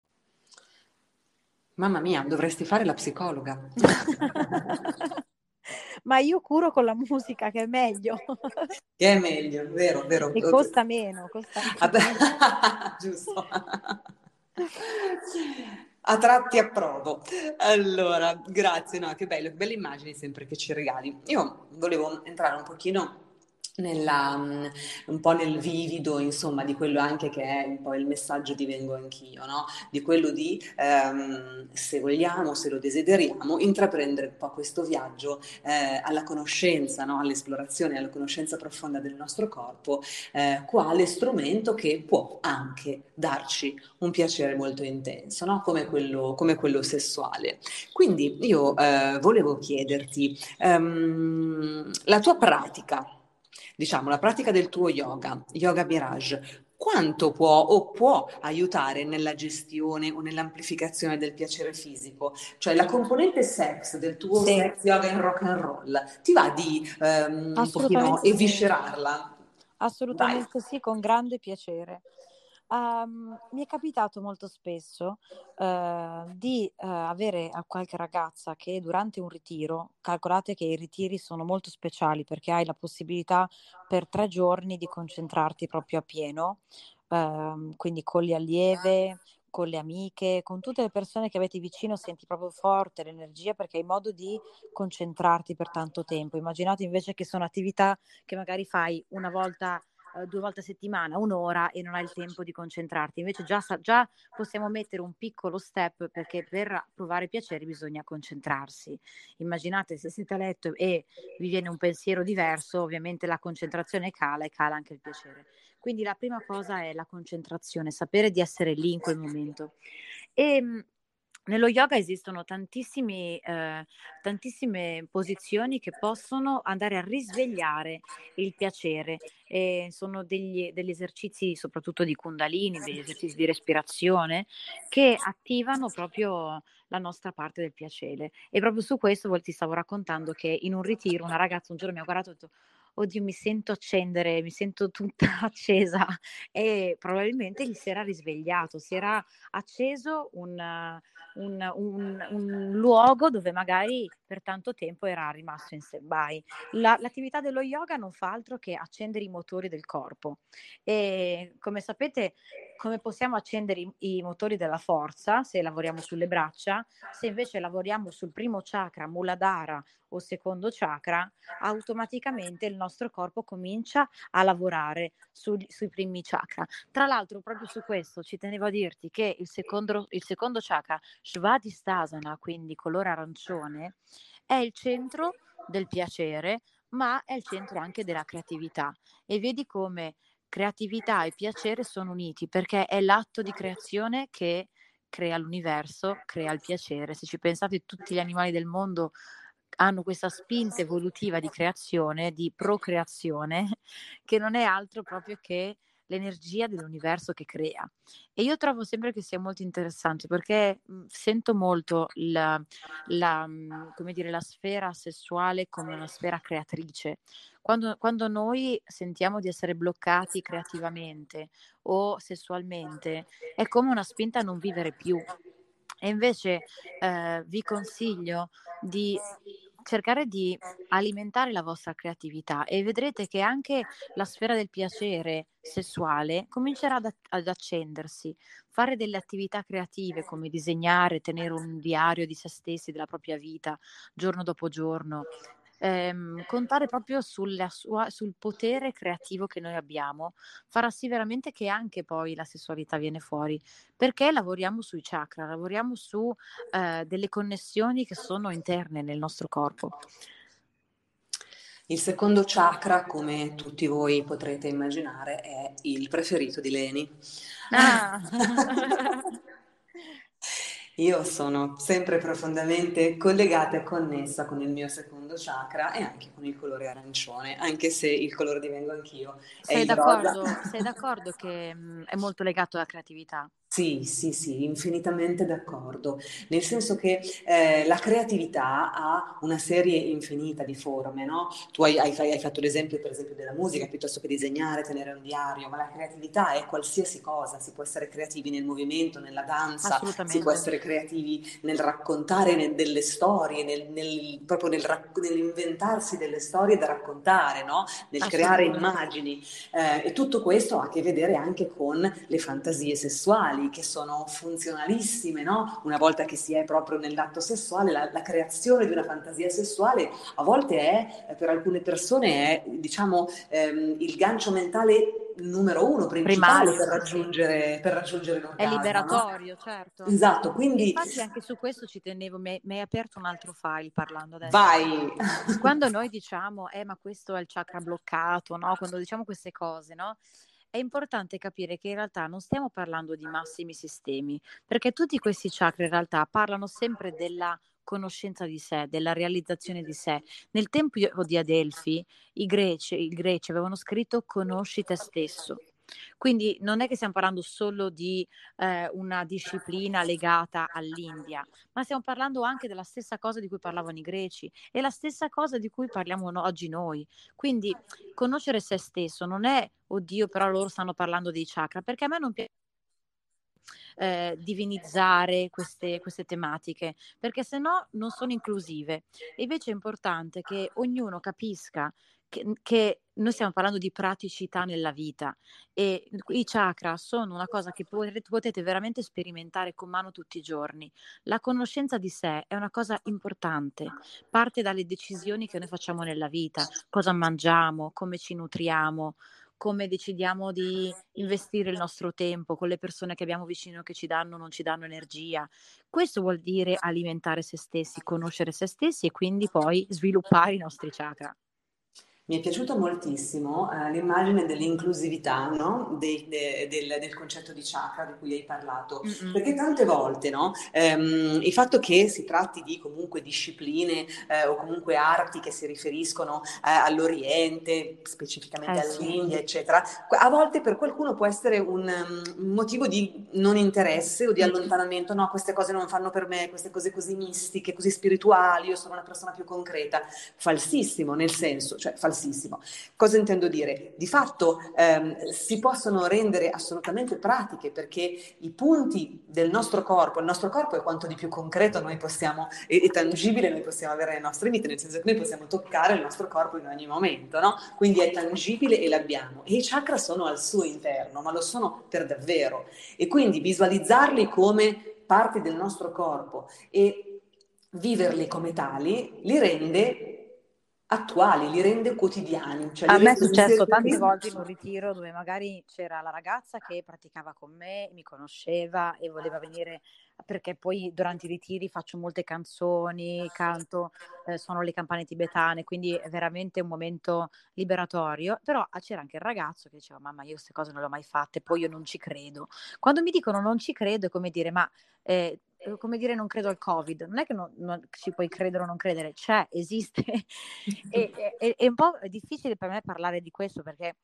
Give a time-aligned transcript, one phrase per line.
[1.81, 3.59] Mamma mia, dovresti fare la psicologa.
[6.03, 8.17] Ma io curo con la musica, che è meglio.
[9.01, 10.31] Che è meglio, vero, vero.
[10.31, 11.59] E costa meno, costa
[11.89, 11.97] meno.
[13.01, 13.47] Giusto.
[16.01, 17.23] A tratti approvo.
[17.57, 21.19] Allora, grazie, no, che bello, che belle immagini sempre che ci regali.
[21.25, 23.20] Io volevo entrare un pochino
[23.77, 24.65] nella, mm,
[25.07, 28.65] un po' nel vivido, insomma, di quello anche che è un po' il messaggio di
[28.65, 29.65] Vengo Anch'io, no?
[29.89, 36.01] Di quello di, ehm, se vogliamo, se lo desideriamo, intraprendere un po' questo viaggio eh,
[36.03, 37.19] alla conoscenza, no?
[37.19, 40.01] All'esplorazione, alla conoscenza profonda del nostro corpo,
[40.33, 45.61] eh, quale strumento che può anche darci un piacere molto intenso, no?
[45.63, 47.59] Come quello, come quello sessuale.
[47.91, 53.05] Quindi io eh, volevo chiederti, ehm, la tua pratica,
[53.75, 60.11] diciamo, la pratica del tuo yoga, yoga mirage, quanto può o può aiutare nella gestione
[60.11, 62.33] o nell'amplificazione del piacere fisico?
[62.57, 64.55] Cioè la componente sex del tuo sì.
[64.55, 69.35] sex yoga in rock and roll, ti va di um, un pochino eviscerarla?
[69.77, 70.61] Assolutamente Vai.
[70.61, 72.01] sì, con grande piacere.
[72.71, 75.17] Um, mi è capitato molto spesso
[75.57, 81.43] uh, di uh, avere qualche ragazza che durante un ritiro, calcolate che i ritiri sono
[81.43, 83.45] molto speciali perché hai la possibilità
[83.89, 86.59] per tre giorni di concentrarti proprio a pieno,
[87.09, 91.97] uh, quindi con le allieve, con le amiche, con tutte le persone che avete vicino,
[91.97, 94.39] senti proprio forte l'energia perché hai modo di
[94.71, 96.37] concentrarti per tanto tempo.
[96.37, 99.83] Immaginate invece che sono attività che magari fai una volta
[100.15, 103.19] eh, due volte a settimana, un'ora e non hai il tempo di concentrarti.
[103.19, 108.97] Invece già, già possiamo mettere un piccolo step perché per provare piacere bisogna concentrarsi.
[109.37, 111.05] Immaginate se siete a letto e
[111.39, 115.45] vi viene un pensiero diverso, ovviamente la concentrazione cala e cala anche il piacere.
[115.79, 119.73] Quindi la prima cosa è la concentrazione, sapere di essere lì in quel momento.
[120.33, 120.85] E ehm,
[121.45, 123.87] nello yoga esistono eh,
[124.21, 128.01] tantissime posizioni che possono andare a risvegliare
[128.35, 129.17] il piacere.
[129.47, 134.45] E sono degli, degli esercizi soprattutto di kundalini, degli esercizi di respirazione
[134.87, 138.31] che attivano proprio la nostra parte del piacere.
[138.49, 141.95] E proprio su questo ti stavo raccontando che in un ritiro una ragazza un giorno
[141.95, 142.51] mi ha guardato e ha detto
[142.95, 146.05] oddio mi sento accendere, mi sento tutta accesa
[146.51, 150.57] e probabilmente gli si era risvegliato, si era acceso un,
[151.35, 156.43] un, un, un luogo dove magari per tanto tempo era rimasto in stand-by.
[156.71, 160.39] La, l'attività dello yoga non fa altro che accendere i motori del corpo
[160.83, 162.33] e come sapete
[162.81, 168.09] come possiamo accendere i, i motori della forza se lavoriamo sulle braccia, se invece lavoriamo
[168.09, 175.55] sul primo chakra, Muladhara o secondo chakra, automaticamente il nostro corpo comincia a lavorare su,
[175.67, 176.65] sui primi chakra.
[176.89, 180.99] Tra l'altro, proprio su questo ci tenevo a dirti che il secondo, il secondo chakra,
[181.21, 183.97] Svadhisthasana, quindi colore arancione,
[184.43, 185.35] è il centro
[185.67, 188.91] del piacere, ma è il centro anche della creatività.
[189.27, 190.15] E vedi come
[190.51, 194.67] creatività e piacere sono uniti perché è l'atto di creazione che
[195.07, 197.13] crea l'universo, crea il piacere.
[197.13, 199.11] Se ci pensate, tutti gli animali del mondo
[199.77, 203.79] hanno questa spinta evolutiva di creazione, di procreazione,
[204.25, 205.77] che non è altro proprio che
[206.07, 207.89] l'energia dell'universo che crea.
[208.33, 212.61] E io trovo sempre che sia molto interessante perché mh, sento molto la,
[213.05, 217.19] la, mh, dire, la, sfera sessuale come una sfera creatrice.
[217.61, 221.49] Quando, quando, noi sentiamo di essere bloccati creativamente
[221.83, 225.17] o sessualmente, è come una spinta a non vivere più.
[226.03, 226.63] E invece
[226.99, 228.49] eh, vi consiglio
[228.81, 229.19] di
[229.83, 230.57] cercare di
[230.89, 237.09] alimentare la vostra creatività e vedrete che anche la sfera del piacere sessuale comincerà ad,
[237.29, 238.35] ad, accendersi.
[238.69, 243.77] Fare delle attività creative come disegnare, tenere un diario di se stessi, della propria vita,
[244.13, 245.23] giorno dopo giorno,
[245.81, 247.67] ehm, contare proprio sua,
[248.09, 250.33] sul potere creativo che noi abbiamo,
[250.67, 253.59] farà sì veramente che anche poi la sessualità viene fuori,
[253.95, 256.33] perché lavoriamo sui chakra, lavoriamo su
[256.71, 259.97] eh, delle connessioni che sono interne nel nostro corpo.
[261.87, 267.09] Il secondo chakra, come tutti voi potrete immaginare, è il preferito di Leni.
[267.71, 268.21] Ah.
[270.95, 276.45] Io sono sempre profondamente collegata e connessa con il mio secondo chakra e anche con
[276.45, 279.37] il colore arancione, anche se il colore divengo anch'io.
[279.61, 283.49] Sei d'accordo, sei d'accordo che mh, mm, è molto legato alla creatività?
[283.73, 290.65] Sì, sì, sì, infinitamente d'accordo, nel senso che eh, la creatività ha una serie infinita
[290.65, 291.47] di forme, no?
[291.71, 295.21] Tu hai, hai, hai, fatto l'esempio, per esempio, della musica, piuttosto che disegnare, tenere un
[295.21, 300.01] diario, ma la creatività è qualsiasi cosa, si può essere creativi nel movimento, nella danza,
[300.25, 304.83] si può essere creativi nel raccontare nel, delle storie, nel, nel, proprio nel,
[305.15, 307.85] nell'inventarsi delle storie da raccontare, no?
[308.09, 309.41] Nel creare immagini.
[309.71, 313.83] Eh, e tutto questo ha a che vedere anche con le fantasie sessuali sessuali che
[313.83, 315.81] sono funzionalissime, no?
[315.83, 320.09] Una volta che si è proprio nell'atto sessuale, la, la creazione di una fantasia sessuale
[320.35, 326.75] a volte è, per alcune persone, è diciamo ehm, il gancio mentale numero uno, principale
[326.75, 328.69] per raggiungere, per raggiungere l'orgasmo.
[328.69, 329.59] È liberatorio, no?
[329.61, 330.05] certo.
[330.05, 330.89] Esatto, quindi...
[330.89, 334.57] Infatti anche su questo ci tenevo, mi hai aperto un altro file parlando adesso.
[334.57, 335.11] Vai!
[335.59, 338.75] Quando noi diciamo, eh ma questo è il chakra bloccato, no?
[338.77, 340.17] Quando diciamo queste cose, no?
[340.73, 345.49] È importante capire che in realtà non stiamo parlando di massimi sistemi, perché tutti questi
[345.51, 350.21] chakra in realtà parlano sempre della conoscenza di sé, della realizzazione di sé.
[350.51, 355.61] Nel tempo di Adelfi i greci, i greci avevano scritto conosci te stesso.
[356.17, 362.01] Quindi non è che stiamo parlando solo di eh, una disciplina legata all'India, ma stiamo
[362.01, 365.69] parlando anche della stessa cosa di cui parlavano i greci e la stessa cosa di
[365.69, 367.05] cui parliamo no- oggi noi.
[367.35, 367.75] Quindi
[368.13, 372.19] conoscere se stesso non è, oddio, però loro stanno parlando dei chakra, perché a me
[372.19, 372.51] non piace
[373.95, 379.03] eh, divinizzare queste, queste, tematiche, perché se no non sono inclusive.
[379.35, 381.93] E invece è importante che ognuno capisca
[382.31, 385.37] che, che, noi stiamo parlando di praticità nella vita
[385.73, 390.89] e i chakra sono una cosa che potete, veramente sperimentare con mano tutti i giorni.
[391.23, 393.85] La conoscenza di sé è una cosa importante,
[394.29, 399.15] parte dalle decisioni che noi facciamo nella vita, cosa mangiamo, come ci nutriamo,
[399.57, 404.07] come decidiamo di investire il nostro tempo con le persone che abbiamo vicino che ci
[404.07, 405.47] danno o non ci danno energia.
[405.89, 410.89] Questo vuol dire alimentare se stessi, conoscere se stessi e quindi poi sviluppare i nostri
[410.89, 411.35] chakra.
[412.31, 415.97] Mi è piaciuto moltissimo eh, l'immagine dell'inclusività no?
[415.99, 419.33] de, de, del, del, concetto di chakra di cui hai parlato, Mm-mm.
[419.33, 420.53] perché tante volte no?
[420.71, 425.65] ehm, il fatto che si tratti di comunque discipline eh, o comunque arti che si
[425.65, 429.41] riferiscono eh, all'Oriente, specificamente eh, all'India, sì.
[429.41, 434.41] eccetera, a volte per qualcuno può essere un, um, motivo di non interesse o di
[434.41, 438.77] allontanamento, no, queste cose non fanno per me, queste cose così mistiche, così spirituali, io
[438.77, 440.01] sono una persona più concreta,
[440.37, 442.59] falsissimo nel senso, cioè falsissimo falsissimo.
[442.95, 443.93] Cosa intendo dire?
[443.97, 450.25] Di fatto ehm, si possono rendere assolutamente pratiche perché i punti del nostro corpo, il
[450.25, 454.23] nostro corpo è quanto di più concreto noi possiamo, e, tangibile noi possiamo avere nelle
[454.23, 457.55] nostre vite, nel senso che noi possiamo toccare il nostro corpo in ogni momento, no?
[457.75, 459.43] Quindi è tangibile e l'abbiamo.
[459.45, 462.65] E i chakra sono al suo interno, ma lo sono per davvero.
[462.95, 467.19] E quindi visualizzarli come parte del nostro corpo e
[467.71, 470.10] viverli come tali li rende
[470.93, 472.73] attuali, li rende quotidiani.
[472.73, 476.59] Cioè, a me è successo tante volte in un ritiro dove magari c'era la ragazza
[476.59, 479.81] che praticava con me, mi conosceva e voleva venire
[480.25, 483.91] perché poi durante i ritiri faccio molte canzoni, canto,
[484.25, 489.21] eh, suono le campane tibetane, quindi è veramente un momento liberatorio, però c'era anche il
[489.21, 491.85] ragazzo che diceva mamma io queste cose non le ho mai fatte, poi io non
[491.85, 492.49] ci credo.
[492.79, 494.69] Quando mi dicono non ci credo è come dire ma
[495.03, 495.39] eh,
[495.77, 498.65] come dire non credo al covid, non è che non, non ci puoi credere o
[498.65, 500.03] non credere, c'è, esiste.
[500.91, 503.95] E, e, è un po' difficile per me parlare di questo perché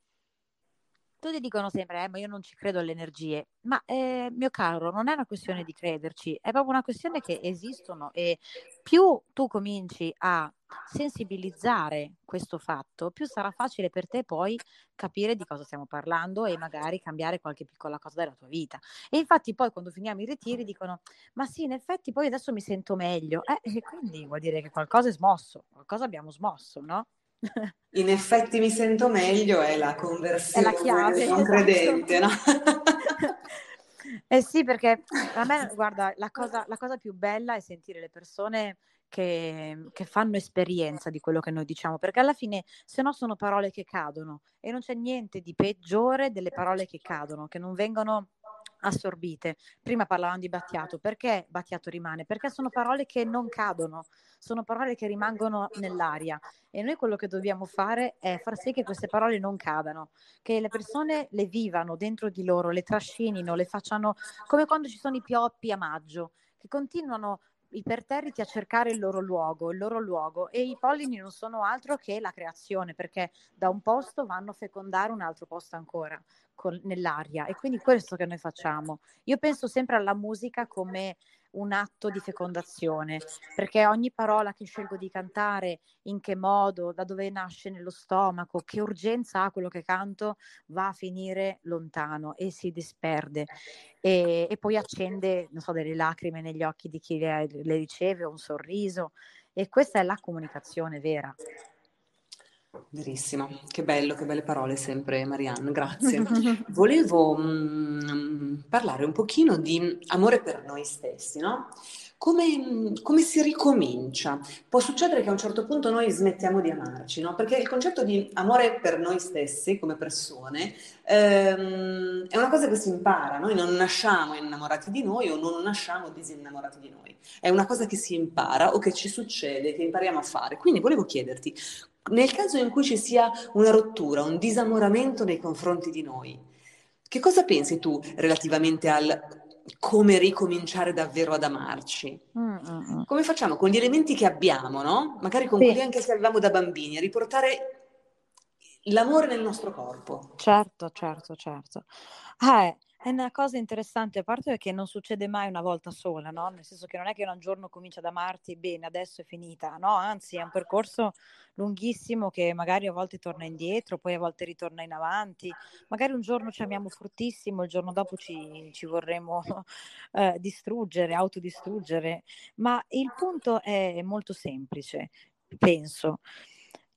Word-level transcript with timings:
tutti 1.20 1.40
dicono 1.40 1.70
sempre, 1.70 2.04
eh, 2.04 2.10
ma 2.10 2.20
io 2.20 2.28
non 2.28 2.42
ci 2.42 2.56
credo 2.56 2.80
alle 2.80 2.92
energie, 2.92 3.48
ma 3.62 3.82
eh, 3.86 4.30
mio 4.32 4.50
caro, 4.50 4.92
non 4.92 5.08
è 5.08 5.14
una 5.14 5.26
questione 5.26 5.64
di 5.64 5.74
crederci, 5.74 6.38
è 6.42 6.52
proprio 6.52 6.72
una 6.72 6.82
questione 6.84 7.20
che 7.22 7.40
esistono 7.42 8.12
e 8.14 8.38
più 8.84 9.20
tu 9.34 9.48
cominci 9.48 10.14
a 10.20 10.52
sensibilizzare 10.92 12.16
questo 12.26 12.58
fatto, 12.58 13.12
più 13.12 13.26
sarà 13.26 13.52
facile 13.52 13.90
per 13.90 14.08
te 14.08 14.24
poi 14.24 14.60
capire 14.96 15.36
di 15.36 15.46
cosa 15.46 15.64
stiamo 15.64 15.86
parlando 15.86 16.46
e 16.46 16.58
magari 16.58 17.00
cambiare 17.00 17.40
qualche 17.40 17.66
piccola 17.66 18.00
cosa 18.00 18.20
della 18.22 18.36
tua 18.36 18.48
vita. 18.48 18.80
E 19.10 19.18
infatti 19.18 19.56
poi 19.56 19.72
quando 19.72 19.92
finiamo 19.92 20.22
i 20.22 20.26
ritiri 20.26 20.64
dicono, 20.64 21.02
ma 21.34 21.46
sì, 21.46 21.64
in 21.64 21.72
effetti 21.72 22.12
poi 22.12 22.28
adesso 22.28 22.52
mi 22.52 22.62
sento 22.62 22.96
meglio, 22.96 23.44
eh, 23.46 23.60
e 23.62 23.82
quindi 23.82 24.26
vuol 24.26 24.40
dire 24.40 24.62
che 24.62 24.70
qualcosa 24.70 25.10
è 25.10 25.12
smosso, 25.12 25.66
qualcosa 25.70 26.04
abbiamo 26.06 26.32
smosso, 26.32 26.82
no? 26.82 27.08
In 27.92 28.10
effetti 28.10 28.60
mi 28.60 28.70
sento 28.70 29.10
meglio, 29.10 29.62
è 29.62 29.78
la 29.78 29.96
conversione 29.96 30.68
è 30.68 30.72
la 30.72 30.78
chiave, 30.78 31.26
non 31.26 31.40
esatto. 31.40 31.44
credente, 31.44 32.20
no? 32.20 32.30
eh 34.28 34.42
sì, 34.42 34.64
perché 34.64 35.04
a 35.36 35.46
me, 35.46 35.72
guarda, 35.74 36.14
la 36.18 36.30
cosa, 36.32 36.64
la 36.68 36.78
cosa 36.78 36.98
più 36.98 37.14
bella 37.14 37.56
è 37.56 37.60
sentire 37.60 38.00
le 38.00 38.10
persone 38.10 38.78
che, 39.10 39.88
che, 39.94 40.06
fanno 40.06 40.38
esperienza 40.38 41.10
di 41.10 41.20
quello 41.20 41.40
che 41.40 41.52
noi 41.52 41.66
diciamo, 41.66 41.98
perché 41.98 42.20
alla 42.20 42.34
fine 42.34 42.64
se 42.86 43.02
no 43.02 43.14
sono 43.14 43.36
parole 43.36 43.72
che 43.72 43.84
cadono 43.84 44.42
e 44.60 44.72
non 44.72 44.82
c'è 44.82 44.94
niente 44.94 45.40
di 45.40 45.56
peggiore 45.56 46.32
delle 46.32 46.52
parole 46.52 46.86
che 46.86 47.00
cadono, 47.02 47.48
che 47.48 47.60
non 47.60 47.74
vengono 47.74 48.30
assorbite. 48.82 49.58
Prima 49.82 50.06
parlavamo 50.06 50.40
di 50.40 50.50
Battiato, 50.50 51.00
perché 51.00 51.46
Battiato 51.50 51.90
rimane? 51.90 52.26
Perché 52.26 52.50
sono 52.50 52.70
parole 52.70 53.06
che 53.06 53.24
non 53.24 53.48
cadono, 53.48 54.06
sono 54.38 54.64
parole 54.64 54.96
che 54.96 55.08
rimangono 55.08 55.70
nell'aria 55.80 56.40
e 56.70 56.82
noi 56.82 56.96
quello 56.96 57.16
che 57.16 57.28
dobbiamo 57.28 57.66
fare 57.66 58.16
è 58.20 58.40
far 58.44 58.58
sì 58.58 58.72
che 58.72 58.84
queste 58.84 59.08
parole 59.08 59.40
non 59.40 59.56
cadano, 59.56 60.10
che 60.42 60.60
le 60.60 60.68
persone 60.68 61.28
le 61.32 61.46
vivano 61.46 61.96
dentro 61.96 62.30
di 62.30 62.44
loro, 62.44 62.70
le 62.70 62.84
trascinino, 62.84 63.56
le 63.56 63.66
facciano 63.66 64.16
come 64.46 64.66
quando 64.66 64.88
ci 64.88 64.98
sono 64.98 65.16
i 65.16 65.22
pioppi 65.22 65.72
a 65.72 65.78
maggio, 65.78 66.32
che 66.58 66.68
continuano 66.68 67.40
iperterriti 67.70 68.42
a 68.42 68.46
cercare 68.46 68.92
il 68.92 69.00
loro 69.00 69.20
luogo, 69.20 69.72
il 69.72 69.78
loro 69.78 70.00
luogo 70.00 70.50
e 70.50 70.62
i 70.62 70.78
pollini 70.80 71.18
non 71.18 71.32
sono 71.32 71.64
altro 71.64 71.98
che 71.98 72.20
la 72.20 72.32
creazione 72.32 72.94
perché 72.94 73.32
da 73.54 73.70
un 73.70 73.82
posto 73.82 74.26
vanno 74.26 74.52
a 74.52 74.54
fecondare 74.54 75.12
un 75.12 75.22
altro 75.22 75.46
posto 75.46 75.76
ancora 75.76 76.22
con, 76.58 76.82
nell'aria 76.84 77.46
e 77.46 77.54
quindi 77.54 77.78
questo 77.78 78.16
che 78.16 78.26
noi 78.26 78.40
facciamo. 78.40 79.00
Io 79.26 79.38
penso 79.38 79.68
sempre 79.68 79.96
alla 79.96 80.16
musica 80.16 80.66
come 80.66 81.18
un 81.52 81.72
atto 81.72 82.10
di 82.10 82.20
fecondazione, 82.20 83.20
perché 83.56 83.86
ogni 83.86 84.12
parola 84.12 84.54
che 84.54 84.66
scelgo 84.66 84.98
di 84.98 85.10
cantare, 85.10 85.80
in 86.04 86.20
che 86.20 86.36
modo, 86.36 86.92
da 86.92 87.04
dove 87.04 87.30
nasce 87.30 87.70
nello 87.70 87.90
stomaco, 87.90 88.62
che 88.66 88.82
urgenza 88.82 89.44
ha 89.44 89.52
quello 89.52 89.70
che 89.70 89.84
canto, 89.84 90.38
va 90.68 90.88
a 90.88 90.94
finire 90.94 91.60
lontano 91.64 92.36
e 92.36 92.52
si 92.52 92.72
disperde 92.72 93.46
e, 94.02 94.48
e 94.50 94.58
poi 94.58 94.78
accende, 94.78 95.48
non 95.52 95.62
so, 95.62 95.72
delle 95.72 95.96
lacrime 95.96 96.42
negli 96.42 96.64
occhi 96.64 96.90
di 96.90 97.00
chi 97.00 97.18
le, 97.20 97.48
le 97.50 97.76
riceve, 97.76 98.26
un 98.26 98.38
sorriso 98.38 99.14
e 99.54 99.70
questa 99.70 100.00
è 100.00 100.04
la 100.04 100.18
comunicazione 100.20 101.00
vera. 101.00 101.34
Verissimo, 102.90 103.50
che 103.68 103.84
bello, 103.84 104.16
che 104.16 104.26
belle 104.26 104.44
parole 104.44 104.76
sempre 104.76 105.26
Marianne, 105.26 105.72
grazie. 105.72 106.24
Volevo 106.70 107.38
mm, 107.38 108.56
parlare 108.70 109.06
un 109.06 109.12
pochino 109.12 109.58
di 109.58 110.00
amore 110.08 110.42
per 110.42 110.64
noi 110.66 110.84
stessi, 110.84 111.40
no? 111.40 111.70
Come, 112.20 112.94
come, 113.04 113.22
si 113.22 113.44
ricomincia? 113.44 114.40
Può 114.68 114.80
succedere 114.80 115.22
che 115.22 115.30
a 115.30 115.32
un 115.32 115.38
certo 115.38 115.68
punto 115.68 115.92
noi 115.92 116.10
smettiamo 116.10 116.62
di 116.62 116.72
amarci, 116.72 117.22
no? 117.22 117.36
Perché 117.36 117.58
il 117.58 117.70
concetto 117.70 118.04
di 118.04 118.28
amore 118.34 118.80
per 118.82 118.98
noi 118.98 119.20
stessi 119.20 119.78
come 119.78 119.96
persone 119.98 120.74
ehm, 121.04 122.28
è 122.28 122.38
una 122.38 122.50
cosa 122.50 122.68
che 122.68 122.76
si 122.76 122.90
impara, 122.90 123.38
noi 123.38 123.54
non 123.54 123.72
nasciamo 123.76 124.34
innamorati 124.34 124.90
di 124.90 125.04
noi 125.04 125.30
o 125.30 125.38
non 125.38 125.62
nasciamo 125.62 126.10
disinnamorati 126.10 126.80
di 126.80 126.90
noi, 126.90 127.16
è 127.40 127.50
una 127.50 127.68
cosa 127.68 127.86
che 127.86 127.96
si 127.96 128.16
impara 128.16 128.74
o 128.74 128.80
che 128.80 128.94
ci 128.94 129.10
succede, 129.10 129.76
che 129.76 129.84
impariamo 129.84 130.18
a 130.18 130.24
fare. 130.24 130.58
Quindi 130.58 130.80
volevo 130.80 131.06
chiederti, 131.06 131.56
nel 132.10 132.32
caso 132.34 132.58
in 132.58 132.70
cui 132.70 132.84
ci 132.84 132.98
sia 132.98 133.32
una 133.54 133.72
rottura, 133.72 134.24
un 134.24 134.38
disamoramento 134.38 135.24
nei 135.24 135.40
confronti 135.40 135.90
di 135.90 136.02
noi, 136.02 136.40
che 137.08 137.20
cosa 137.20 137.44
pensi 137.44 137.80
tu 137.80 138.02
relativamente 138.16 138.90
al 138.90 139.46
come 139.80 140.18
ricominciare 140.18 140.94
davvero 140.94 141.34
ad 141.34 141.44
amarci? 141.44 142.20
Mm-hmm. 142.38 143.04
Come 143.04 143.24
facciamo 143.24 143.56
con 143.56 143.70
gli 143.70 143.78
elementi 143.78 144.16
che 144.16 144.26
abbiamo, 144.26 144.82
no? 144.82 145.18
Magari 145.22 145.48
con 145.48 145.60
sì. 145.60 145.66
quelli 145.66 145.82
anche 145.82 146.00
che 146.00 146.12
avevamo 146.12 146.40
da 146.40 146.50
bambini, 146.50 146.98
a 146.98 147.02
riportare 147.02 147.90
l'amore 148.84 149.28
nel 149.28 149.42
nostro 149.42 149.74
corpo. 149.74 150.32
Certo, 150.36 150.90
certo, 150.92 151.36
certo. 151.36 151.84
Eh, 152.40 152.78
è 153.08 153.12
una 153.12 153.32
cosa 153.32 153.58
interessante, 153.58 154.20
a 154.20 154.24
parte 154.24 154.58
che 154.58 154.74
non 154.74 154.86
succede 154.86 155.30
mai 155.30 155.48
una 155.48 155.62
volta 155.62 155.92
sola, 155.92 156.30
no? 156.30 156.50
Nel 156.50 156.66
senso 156.66 156.88
che 156.88 156.98
non 156.98 157.08
è 157.08 157.14
che 157.14 157.26
un 157.26 157.40
giorno 157.40 157.70
comincia 157.70 158.00
ad 158.00 158.06
amarti 158.06 158.58
bene, 158.58 158.86
adesso 158.86 159.22
è 159.22 159.24
finita, 159.24 159.78
no? 159.78 159.96
Anzi, 159.96 160.36
è 160.36 160.42
un 160.42 160.50
percorso 160.52 161.14
lunghissimo 161.54 162.30
che 162.30 162.54
magari 162.54 162.86
a 162.86 162.92
volte 162.92 163.18
torna 163.18 163.46
indietro, 163.46 163.98
poi 163.98 164.16
a 164.16 164.20
volte 164.20 164.44
ritorna 164.44 164.84
in 164.84 164.92
avanti. 164.92 165.50
Magari 165.88 166.12
un 166.12 166.20
giorno 166.20 166.52
ci 166.52 166.64
amiamo 166.64 166.90
fortissimo, 166.90 167.64
il 167.64 167.70
giorno 167.70 167.94
dopo 167.94 168.18
ci, 168.18 168.72
ci 168.74 168.86
vorremmo 168.86 169.42
eh, 170.12 170.36
distruggere, 170.40 171.14
autodistruggere. 171.14 172.24
Ma 172.56 172.84
il 172.90 173.14
punto 173.16 173.62
è 173.62 174.02
molto 174.02 174.34
semplice, 174.34 175.12
penso. 175.58 176.20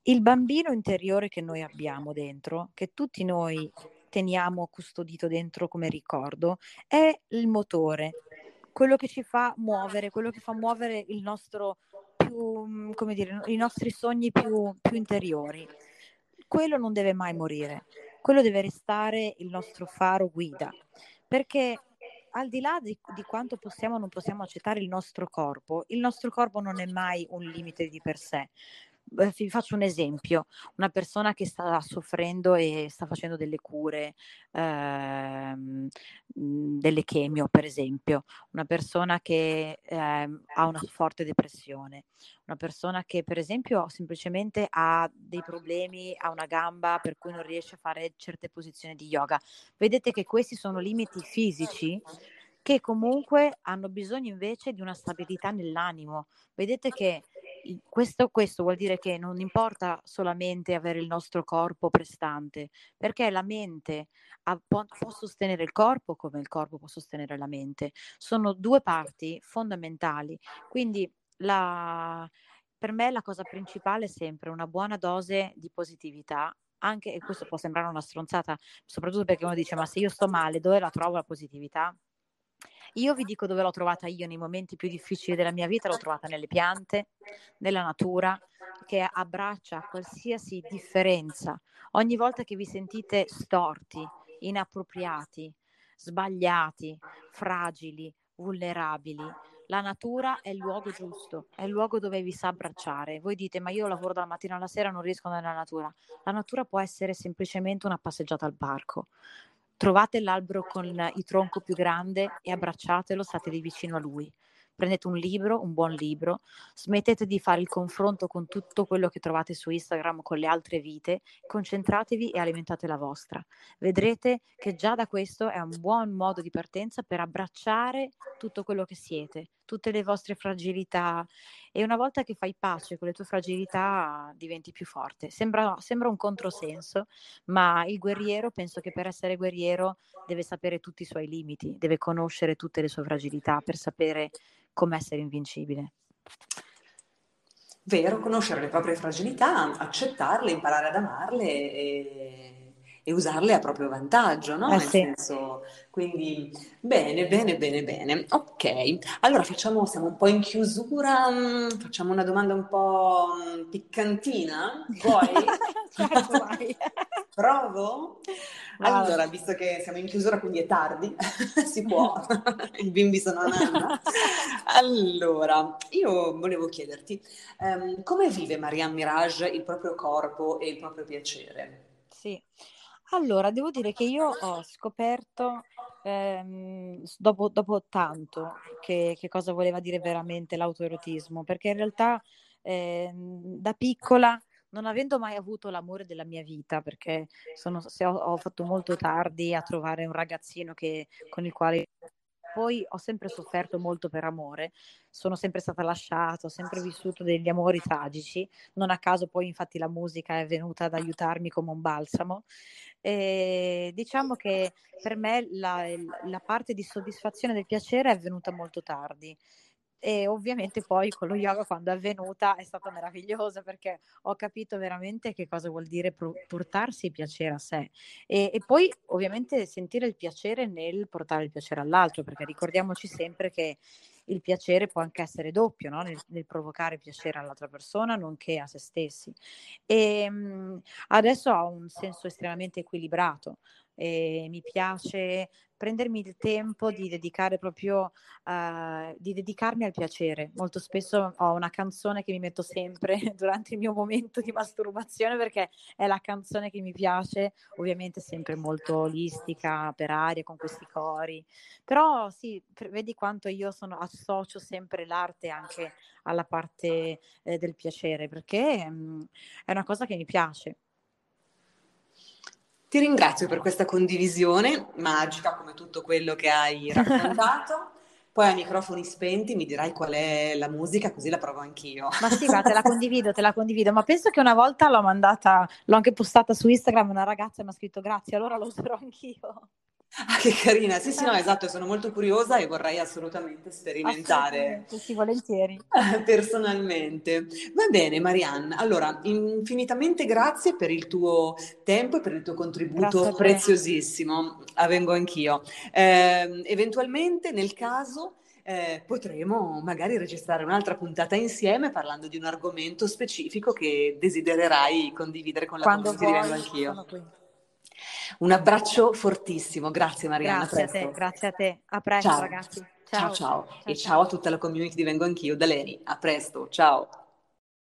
Il 0.01 0.21
bambino 0.21 0.73
interiore 0.73 1.29
che 1.29 1.39
noi 1.39 1.61
abbiamo 1.61 2.11
dentro, 2.11 2.71
che 2.73 2.91
tutti 2.93 3.23
noi 3.23 3.71
teniamo 4.11 4.67
custodito 4.67 5.27
dentro 5.27 5.69
come 5.69 5.87
ricordo, 5.87 6.57
è 6.85 7.17
il 7.29 7.47
motore, 7.47 8.11
quello 8.73 8.97
che 8.97 9.07
ci 9.07 9.23
fa 9.23 9.53
muovere, 9.57 10.09
quello 10.09 10.29
che 10.29 10.41
fa 10.41 10.53
muovere 10.53 11.03
il 11.07 11.21
nostro 11.21 11.77
più, 12.17 12.65
mm, 12.65 12.91
come 12.91 13.13
dire, 13.15 13.41
i 13.45 13.55
nostri 13.55 13.89
sogni 13.89 14.31
più, 14.31 14.75
più 14.81 14.95
interiori. 14.97 15.65
Quello 16.45 16.77
non 16.77 16.91
deve 16.91 17.13
mai 17.13 17.33
morire, 17.33 17.85
quello 18.21 18.41
deve 18.41 18.61
restare 18.61 19.33
il 19.37 19.47
nostro 19.47 19.85
faro 19.85 20.29
guida, 20.29 20.69
perché 21.25 21.79
al 22.31 22.49
di 22.49 22.59
là 22.59 22.79
di, 22.81 22.97
di, 23.15 23.23
quanto 23.23 23.55
possiamo 23.55 23.95
o 23.95 23.97
non 23.97 24.09
possiamo 24.09 24.43
accettare 24.43 24.81
il 24.81 24.89
nostro 24.89 25.27
corpo, 25.29 25.85
il 25.87 25.99
nostro 25.99 26.29
corpo 26.29 26.59
non 26.59 26.81
è 26.81 26.85
mai 26.85 27.25
un 27.29 27.43
limite 27.43 27.87
di 27.87 28.01
per 28.01 28.17
sé 28.17 28.49
vi 29.35 29.49
faccio 29.49 29.75
un 29.75 29.81
esempio, 29.81 30.45
una 30.77 30.89
persona 30.89 31.33
che 31.33 31.45
sta 31.45 31.79
soffrendo 31.81 32.55
e 32.55 32.87
sta 32.89 33.05
facendo 33.05 33.35
delle 33.35 33.57
cure, 33.59 34.13
ehm, 34.51 35.87
mhmm, 36.35 36.79
delle 36.79 37.03
chemio 37.03 37.47
per 37.49 37.65
esempio, 37.65 38.23
una 38.51 38.65
persona 38.65 39.19
che 39.21 39.79
ehm, 39.83 40.43
ha 40.53 40.65
una 40.65 40.81
forte 40.87 41.23
depressione, 41.25 42.05
una 42.45 42.55
persona 42.57 43.03
che 43.03 43.23
per 43.23 43.37
esempio 43.37 43.87
semplicemente 43.89 44.65
ha 44.69 45.09
dei 45.13 45.41
problemi 45.43 46.13
a 46.17 46.29
una 46.31 46.45
gamba 46.45 46.99
per 46.99 47.17
cui 47.17 47.33
non 47.33 47.43
riesce 47.43 47.75
a 47.75 47.79
fare 47.81 48.13
certe 48.15 48.49
posizioni 48.49 48.95
di 48.95 49.07
yoga. 49.07 49.39
Vedete 49.77 50.11
che 50.11 50.23
questi 50.23 50.55
sono 50.55 50.79
limiti 50.79 51.21
fisici 51.23 52.01
che 52.63 52.79
comunque 52.79 53.57
hanno 53.61 53.89
bisogno 53.89 54.29
invece 54.29 54.71
di 54.73 54.81
una 54.81 54.93
stabilità 54.93 55.49
nell'animo. 55.51 56.27
Vedete 56.53 56.91
che 56.91 57.23
questo, 57.83 58.29
questo, 58.29 58.63
vuol 58.63 58.75
dire 58.75 58.97
che 58.97 59.17
non 59.17 59.39
importa 59.39 59.99
solamente 60.03 60.73
avere 60.73 60.99
il 60.99 61.07
nostro 61.07 61.43
corpo 61.43 61.89
prestante, 61.89 62.69
perché 62.97 63.29
la 63.29 63.43
mente 63.43 64.07
ha, 64.43 64.59
può, 64.65 64.83
può, 64.85 65.09
sostenere 65.09 65.63
il 65.63 65.71
corpo 65.71 66.15
come 66.15 66.39
il 66.39 66.47
corpo 66.47 66.77
può 66.77 66.87
sostenere 66.87 67.37
la 67.37 67.47
mente. 67.47 67.91
Sono 68.17 68.53
due 68.53 68.81
parti 68.81 69.39
fondamentali. 69.41 70.37
Quindi 70.69 71.11
la, 71.37 72.27
per 72.77 72.91
me 72.91 73.11
la 73.11 73.21
cosa 73.21 73.43
principale 73.43 74.05
è 74.05 74.07
sempre 74.09 74.49
una 74.49 74.67
buona 74.67 74.97
dose 74.97 75.53
di 75.55 75.69
positività. 75.73 76.53
Anche, 76.83 77.13
e 77.13 77.19
questo 77.19 77.45
può 77.45 77.57
sembrare 77.57 77.87
una 77.87 78.01
stronzata, 78.01 78.57
soprattutto 78.85 79.25
perché 79.25 79.45
uno 79.45 79.53
dice: 79.53 79.75
Ma 79.75 79.85
se 79.85 79.99
io 79.99 80.09
sto 80.09 80.27
male, 80.27 80.59
dove 80.59 80.79
la 80.79 80.89
trovo 80.89 81.15
la 81.15 81.23
positività? 81.23 81.95
Io 82.95 83.13
vi 83.13 83.23
dico 83.23 83.47
dove 83.47 83.61
l'ho 83.61 83.71
trovata 83.71 84.07
io 84.07 84.27
nei 84.27 84.37
momenti 84.37 84.75
più 84.75 84.89
difficili 84.89 85.37
della 85.37 85.51
mia 85.51 85.67
vita, 85.67 85.87
l'ho 85.87 85.97
trovata 85.97 86.27
nelle 86.27 86.47
piante, 86.47 87.07
nella 87.59 87.83
natura, 87.83 88.37
che 88.85 89.07
abbraccia 89.09 89.87
qualsiasi 89.89 90.61
differenza. 90.69 91.59
Ogni 91.91 92.15
volta 92.17 92.43
che 92.43 92.55
vi 92.55 92.65
sentite 92.65 93.25
storti, 93.27 94.05
inappropriati, 94.39 95.53
sbagliati, 95.95 96.97
fragili, 97.29 98.13
vulnerabili, 98.35 99.23
la 99.71 99.79
natura 99.79 100.41
è 100.41 100.49
il 100.49 100.57
luogo 100.57 100.91
giusto, 100.91 101.47
è 101.55 101.63
il 101.63 101.69
luogo 101.69 101.97
dove 101.97 102.21
vi 102.21 102.33
sa 102.33 102.49
abbracciare. 102.49 103.21
Voi 103.21 103.35
dite, 103.35 103.61
ma 103.61 103.69
io 103.69 103.87
lavoro 103.87 104.11
dalla 104.11 104.25
mattina 104.25 104.57
alla 104.57 104.67
sera, 104.67 104.91
non 104.91 105.01
riesco 105.01 105.29
nella 105.29 105.53
natura. 105.53 105.89
La 106.25 106.33
natura 106.33 106.65
può 106.65 106.81
essere 106.81 107.13
semplicemente 107.13 107.85
una 107.85 107.97
passeggiata 107.97 108.45
al 108.45 108.53
parco, 108.53 109.07
Trovate 109.81 110.19
l'albero 110.19 110.63
con 110.63 110.85
il 110.85 111.23
tronco 111.23 111.59
più 111.59 111.73
grande 111.73 112.37
e 112.43 112.51
abbracciatelo, 112.51 113.23
state 113.23 113.49
lì 113.49 113.61
vicino 113.61 113.95
a 113.95 113.99
lui 113.99 114.31
prendete 114.75 115.07
un 115.07 115.15
libro, 115.15 115.61
un 115.61 115.73
buon 115.73 115.91
libro, 115.91 116.39
smettete 116.73 117.27
di 117.27 117.39
fare 117.39 117.61
il 117.61 117.67
confronto 117.67 118.25
con 118.25 118.47
tutto 118.47 118.85
quello 118.85 119.09
che 119.09 119.19
trovate 119.19 119.53
su 119.53 119.69
Instagram 119.69 120.21
con 120.23 120.39
le 120.39 120.47
altre 120.47 120.79
vite, 120.79 121.21
concentratevi 121.45 122.31
e 122.31 122.39
alimentate 122.39 122.87
la 122.87 122.97
vostra. 122.97 123.43
Vedrete 123.77 124.41
che 124.55 124.73
già 124.73 124.95
da 124.95 125.05
questo 125.05 125.49
è 125.49 125.59
un 125.59 125.75
buon 125.79 126.11
modo 126.11 126.41
di 126.41 126.49
partenza 126.49 127.03
per 127.03 127.19
abbracciare 127.19 128.09
tutto 128.39 128.63
quello 128.63 128.85
che 128.85 128.95
siete, 128.95 129.49
tutte 129.71 129.91
le 129.91 130.03
vostre 130.03 130.35
fragilità 130.35 131.25
e 131.71 131.81
una 131.81 131.95
volta 131.95 132.23
che 132.23 132.35
fai 132.35 132.53
pace 132.59 132.97
con 132.97 133.07
le 133.07 133.13
tue 133.13 133.23
fragilità 133.23 134.33
diventi 134.35 134.73
più 134.73 134.85
forte. 134.85 135.29
Sembra, 135.29 135.75
sembra 135.79 136.09
un 136.09 136.17
controsenso, 136.17 137.07
ma 137.45 137.85
il 137.85 137.97
guerriero 137.97 138.51
penso 138.51 138.81
che 138.81 138.91
per 138.91 139.07
essere 139.07 139.37
guerriero 139.37 139.95
deve 140.27 140.43
sapere 140.43 140.79
tutti 140.79 141.03
i 141.03 141.05
suoi 141.05 141.29
limiti, 141.29 141.77
deve 141.77 141.97
conoscere 141.97 142.55
tutte 142.55 142.81
le 142.81 142.89
sue 142.89 143.05
fragilità 143.05 143.61
per 143.63 143.77
sapere 143.77 144.29
come 144.73 144.97
essere 144.97 145.21
invincibile. 145.21 145.93
Vero, 147.83 148.19
conoscere 148.19 148.59
le 148.59 148.67
proprie 148.67 148.95
fragilità, 148.95 149.71
accettarle, 149.77 150.51
imparare 150.51 150.89
ad 150.89 150.95
amarle 150.95 151.45
e, 151.45 152.60
e 153.11 153.13
usarle 153.13 153.53
a 153.53 153.59
proprio 153.59 153.89
vantaggio, 153.89 154.55
no? 154.55 154.67
Eh, 154.67 154.77
Nel 154.77 154.81
sì. 154.81 154.89
senso, 154.89 155.63
quindi 155.89 156.51
bene, 156.79 157.27
bene, 157.27 157.57
bene, 157.57 157.83
bene. 157.83 158.25
Ok, 158.29 158.97
allora 159.21 159.43
facciamo, 159.43 159.85
siamo 159.85 160.07
un 160.07 160.17
po' 160.17 160.27
in 160.27 160.39
chiusura, 160.39 161.29
mm, 161.29 161.69
facciamo 161.79 162.11
una 162.11 162.23
domanda 162.23 162.53
un 162.53 162.67
po' 162.67 163.27
mm, 163.35 163.69
piccantina. 163.69 164.85
Vuoi? 165.01 165.45
certo. 165.91 166.47
Provo? 167.33 168.19
Allora, 168.79 169.27
visto 169.27 169.53
che 169.53 169.79
siamo 169.83 169.99
in 169.99 170.05
chiusura, 170.05 170.39
quindi 170.39 170.59
è 170.59 170.65
tardi, 170.65 171.15
si 171.65 171.83
può, 171.83 172.13
i 172.77 172.89
bimbi 172.89 173.19
sono 173.19 173.41
a 173.41 173.47
nanna. 173.47 174.01
Allora, 174.75 175.77
io 175.91 176.37
volevo 176.37 176.67
chiederti, 176.67 177.21
ehm, 177.59 178.03
come 178.03 178.29
vive 178.29 178.57
Marianne 178.57 178.93
Mirage 178.93 179.47
il 179.47 179.63
proprio 179.63 179.93
corpo 179.95 180.59
e 180.59 180.69
il 180.69 180.77
proprio 180.79 181.05
piacere? 181.05 181.85
Sì, 182.09 182.41
allora 183.11 183.51
devo 183.51 183.71
dire 183.71 183.93
che 183.93 184.03
io 184.03 184.29
ho 184.29 184.63
scoperto 184.63 185.63
ehm, 186.03 187.03
dopo, 187.17 187.49
dopo 187.49 187.83
tanto 187.89 188.53
che, 188.81 189.15
che 189.19 189.27
cosa 189.27 189.53
voleva 189.53 189.79
dire 189.79 189.99
veramente 189.99 190.57
l'autoerotismo, 190.57 191.43
perché 191.43 191.69
in 191.69 191.77
realtà 191.77 192.21
ehm, 192.61 193.57
da 193.57 193.73
piccola 193.73 194.39
non 194.69 194.85
avendo 194.85 195.19
mai 195.19 195.35
avuto 195.35 195.69
l'amore 195.69 196.05
della 196.05 196.23
mia 196.23 196.43
vita, 196.43 196.81
perché 196.81 197.27
sono, 197.55 197.79
ho, 197.79 198.05
ho, 198.05 198.37
fatto 198.37 198.63
molto 198.63 198.95
tardi 198.95 199.53
a 199.53 199.61
trovare 199.61 200.05
un 200.05 200.13
ragazzino 200.13 200.73
che, 200.73 201.07
con 201.29 201.45
il 201.45 201.51
quale 201.51 201.87
poi 202.53 202.85
ho 202.87 202.97
sempre 202.97 203.29
sofferto 203.29 203.79
molto 203.79 204.09
per 204.09 204.23
amore, 204.23 204.71
sono 205.09 205.35
sempre 205.35 205.59
stata 205.59 205.83
lasciata, 205.83 206.47
ho 206.47 206.49
sempre 206.49 206.81
vissuto 206.81 207.23
degli 207.23 207.49
amori 207.49 207.79
tragici, 207.79 208.47
non 208.73 208.89
a 208.89 208.97
caso 208.97 209.27
poi 209.27 209.47
infatti 209.47 209.77
la 209.77 209.87
musica 209.87 210.39
è 210.39 210.45
venuta 210.45 210.85
ad 210.85 210.93
aiutarmi 210.93 211.49
come 211.49 211.71
un 211.71 211.81
balsamo. 211.81 212.43
E 212.99 213.91
diciamo 213.95 214.35
che 214.35 214.73
per 215.01 215.17
me 215.17 215.47
la, 215.51 215.85
la 216.25 216.39
parte 216.39 216.73
di 216.73 216.83
soddisfazione 216.83 217.53
del 217.53 217.65
piacere 217.65 218.11
è 218.11 218.19
venuta 218.19 218.51
molto 218.51 218.83
tardi 218.83 219.35
e 220.03 220.25
ovviamente 220.27 220.81
poi 220.81 221.09
con 221.09 221.27
lo 221.27 221.35
yoga 221.35 221.63
quando 221.63 221.91
è 221.91 221.93
avvenuta 221.93 222.55
è 222.55 222.63
stata 222.63 222.89
meravigliosa 222.89 223.61
perché 223.61 223.99
ho 224.23 224.35
capito 224.35 224.79
veramente 224.79 225.31
che 225.31 225.47
cosa 225.47 225.69
vuol 225.69 225.85
dire 225.85 226.11
portarsi 226.47 227.11
piacere 227.11 227.53
a 227.53 227.59
sé 227.59 227.91
e, 228.25 228.49
e, 228.51 228.61
poi 228.65 228.91
ovviamente 229.07 229.67
sentire 229.67 230.07
il 230.07 230.15
piacere 230.15 230.65
nel 230.65 231.07
portare 231.07 231.43
il 231.43 231.51
piacere 231.51 231.81
all'altro 231.81 232.23
perché 232.23 232.45
ricordiamoci 232.45 233.07
sempre 233.07 233.51
che 233.51 233.77
il 234.25 234.41
piacere 234.41 234.87
può 234.87 235.01
anche 235.01 235.21
essere 235.21 235.51
doppio 235.51 235.91
no? 235.91 236.01
nel, 236.01 236.19
nel, 236.27 236.47
provocare 236.47 236.97
piacere 236.97 237.37
all'altra 237.37 237.67
persona 237.67 238.15
nonché 238.15 238.57
a 238.57 238.65
se 238.65 238.79
stessi 238.79 239.31
e 239.85 240.27
mh, 240.27 240.81
adesso 241.09 241.51
ho 241.51 241.69
un 241.69 241.89
senso 241.89 242.25
estremamente 242.25 242.79
equilibrato 242.79 243.59
e 244.01 244.47
mi 244.49 244.63
piace 244.63 245.51
prendermi 245.77 246.21
il 246.21 246.35
tempo 246.35 246.89
di 246.89 247.07
dedicare 247.07 247.59
proprio, 247.59 248.13
uh, 248.45 249.15
di 249.17 249.33
dedicarmi 249.33 249.83
al 249.83 249.91
piacere. 249.91 250.49
Molto 250.55 250.79
spesso 250.79 251.33
ho 251.35 251.53
una 251.53 251.69
canzone 251.69 252.23
che 252.23 252.31
mi 252.31 252.39
metto 252.39 252.63
sempre 252.63 253.19
durante 253.37 253.75
il 253.75 253.79
mio 253.79 253.93
momento 253.93 254.41
di 254.41 254.51
masturbazione 254.51 255.37
perché 255.37 255.69
è 255.95 256.07
la 256.07 256.19
canzone 256.19 256.71
che 256.71 256.81
mi 256.81 256.93
piace, 256.93 257.53
ovviamente 257.77 258.21
sempre 258.21 258.55
molto 258.55 258.97
olistica, 258.97 259.91
per 259.93 260.09
aria, 260.09 260.41
con 260.41 260.57
questi 260.57 260.87
cori. 260.91 261.43
Però 261.85 262.27
sì, 262.31 262.59
vedi 262.89 263.13
quanto 263.13 263.49
io 263.49 263.69
sono, 263.69 263.97
associo 263.97 264.57
sempre 264.57 265.05
l'arte 265.05 265.49
anche 265.49 265.93
alla 266.23 266.43
parte 266.43 267.19
eh, 267.43 267.57
del 267.59 267.75
piacere, 267.75 268.27
perché 268.27 268.89
mh, 268.89 268.93
mm, 268.93 269.21
è 269.65 269.71
una 269.71 269.83
cosa 269.83 270.07
che 270.07 270.15
mi 270.15 270.25
piace. 270.25 270.77
Ti 272.91 272.99
ringrazio 272.99 273.47
per 273.47 273.59
questa 273.59 273.85
condivisione 273.85 274.87
magica 274.95 275.55
come 275.55 275.73
tutto 275.73 276.01
quello 276.01 276.35
che 276.35 276.49
hai 276.49 276.91
raccontato. 276.91 277.91
Poi 278.33 278.49
a 278.49 278.53
microfoni 278.53 279.05
spenti 279.05 279.55
mi 279.55 279.65
dirai 279.65 279.93
qual 279.93 280.11
è 280.11 280.55
la 280.55 280.67
musica, 280.67 281.13
così 281.13 281.29
la 281.29 281.37
provo 281.37 281.61
anch'io. 281.61 282.09
Ma 282.19 282.29
sì, 282.29 282.47
ma 282.47 282.61
te 282.61 282.73
la 282.73 282.81
condivido, 282.83 283.31
te 283.31 283.39
la 283.39 283.53
condivido. 283.53 283.93
Ma 283.93 284.03
penso 284.03 284.29
che 284.29 284.41
una 284.41 284.53
volta 284.53 284.89
l'ho 284.89 285.01
mandata, 285.01 285.65
l'ho 285.85 285.95
anche 285.95 286.11
postata 286.11 286.53
su 286.53 286.67
Instagram, 286.67 287.09
una 287.11 287.23
ragazza 287.23 287.63
mi 287.63 287.69
ha 287.69 287.71
scritto 287.71 288.01
grazie, 288.01 288.35
allora 288.35 288.57
lo 288.57 288.65
userò 288.65 288.97
anch'io. 289.01 289.69
Ah, 290.17 290.37
che 290.37 290.51
carina, 290.51 290.99
sì, 290.99 291.13
sì, 291.13 291.23
no, 291.23 291.31
esatto, 291.31 291.69
sono 291.69 291.85
molto 291.85 292.11
curiosa 292.11 292.57
e 292.57 292.67
vorrei 292.67 292.99
assolutamente 292.99 293.71
sperimentare. 293.71 294.85
Sì, 294.87 295.13
volentieri. 295.13 295.79
Personalmente. 296.25 297.45
Va 297.73 297.87
bene, 297.89 298.19
Marianne. 298.19 298.75
Allora, 298.75 299.19
infinitamente 299.23 300.25
grazie 300.25 300.75
per 300.75 300.91
il 300.91 301.07
tuo 301.07 301.55
tempo 301.85 302.17
e 302.17 302.19
per 302.19 302.33
il 302.33 302.43
tuo 302.43 302.55
contributo 302.55 303.33
preziosissimo. 303.33 304.63
Ah, 304.73 304.87
vengo 304.87 305.13
anch'io. 305.13 305.63
Eh, 305.93 306.61
eventualmente, 306.65 307.51
nel 307.51 307.73
caso, 307.73 308.35
eh, 308.63 309.01
potremo 309.07 309.79
magari 309.81 310.17
registrare 310.17 310.65
un'altra 310.65 310.95
puntata 310.95 311.35
insieme 311.35 311.89
parlando 311.89 312.27
di 312.27 312.35
un 312.35 312.43
argomento 312.43 313.07
specifico 313.07 313.71
che 313.71 314.17
desidererai 314.19 315.13
condividere 315.13 315.65
con 315.65 315.79
la 315.79 315.85
Quando 315.85 316.13
community 316.13 316.47
vuoi, 316.47 316.51
Anch'io. 316.51 317.05
Un 318.39 318.51
abbraccio 318.51 319.13
fortissimo, 319.13 319.91
grazie 319.91 320.29
Mariana. 320.29 320.65
Grazie 320.65 320.83
a 320.83 320.87
te, 320.87 321.11
grazie 321.11 321.47
a 321.47 321.51
te. 321.51 321.79
A 321.85 321.99
presto 321.99 322.29
ciao. 322.29 322.39
ragazzi. 322.39 322.85
Ciao. 323.05 323.19
ciao 323.19 323.33
ciao. 323.33 323.33
ciao 323.33 323.77
e 323.85 323.95
ciao. 323.95 324.11
ciao 324.13 324.21
a 324.21 324.25
tutta 324.27 324.49
la 324.49 324.57
community 324.57 324.95
di 324.95 325.03
Vengo 325.03 325.25
Anch'io 325.25 325.55
da 325.55 325.65
Leni. 325.65 325.99
A 326.03 326.17
presto, 326.17 326.67
ciao. 326.69 327.20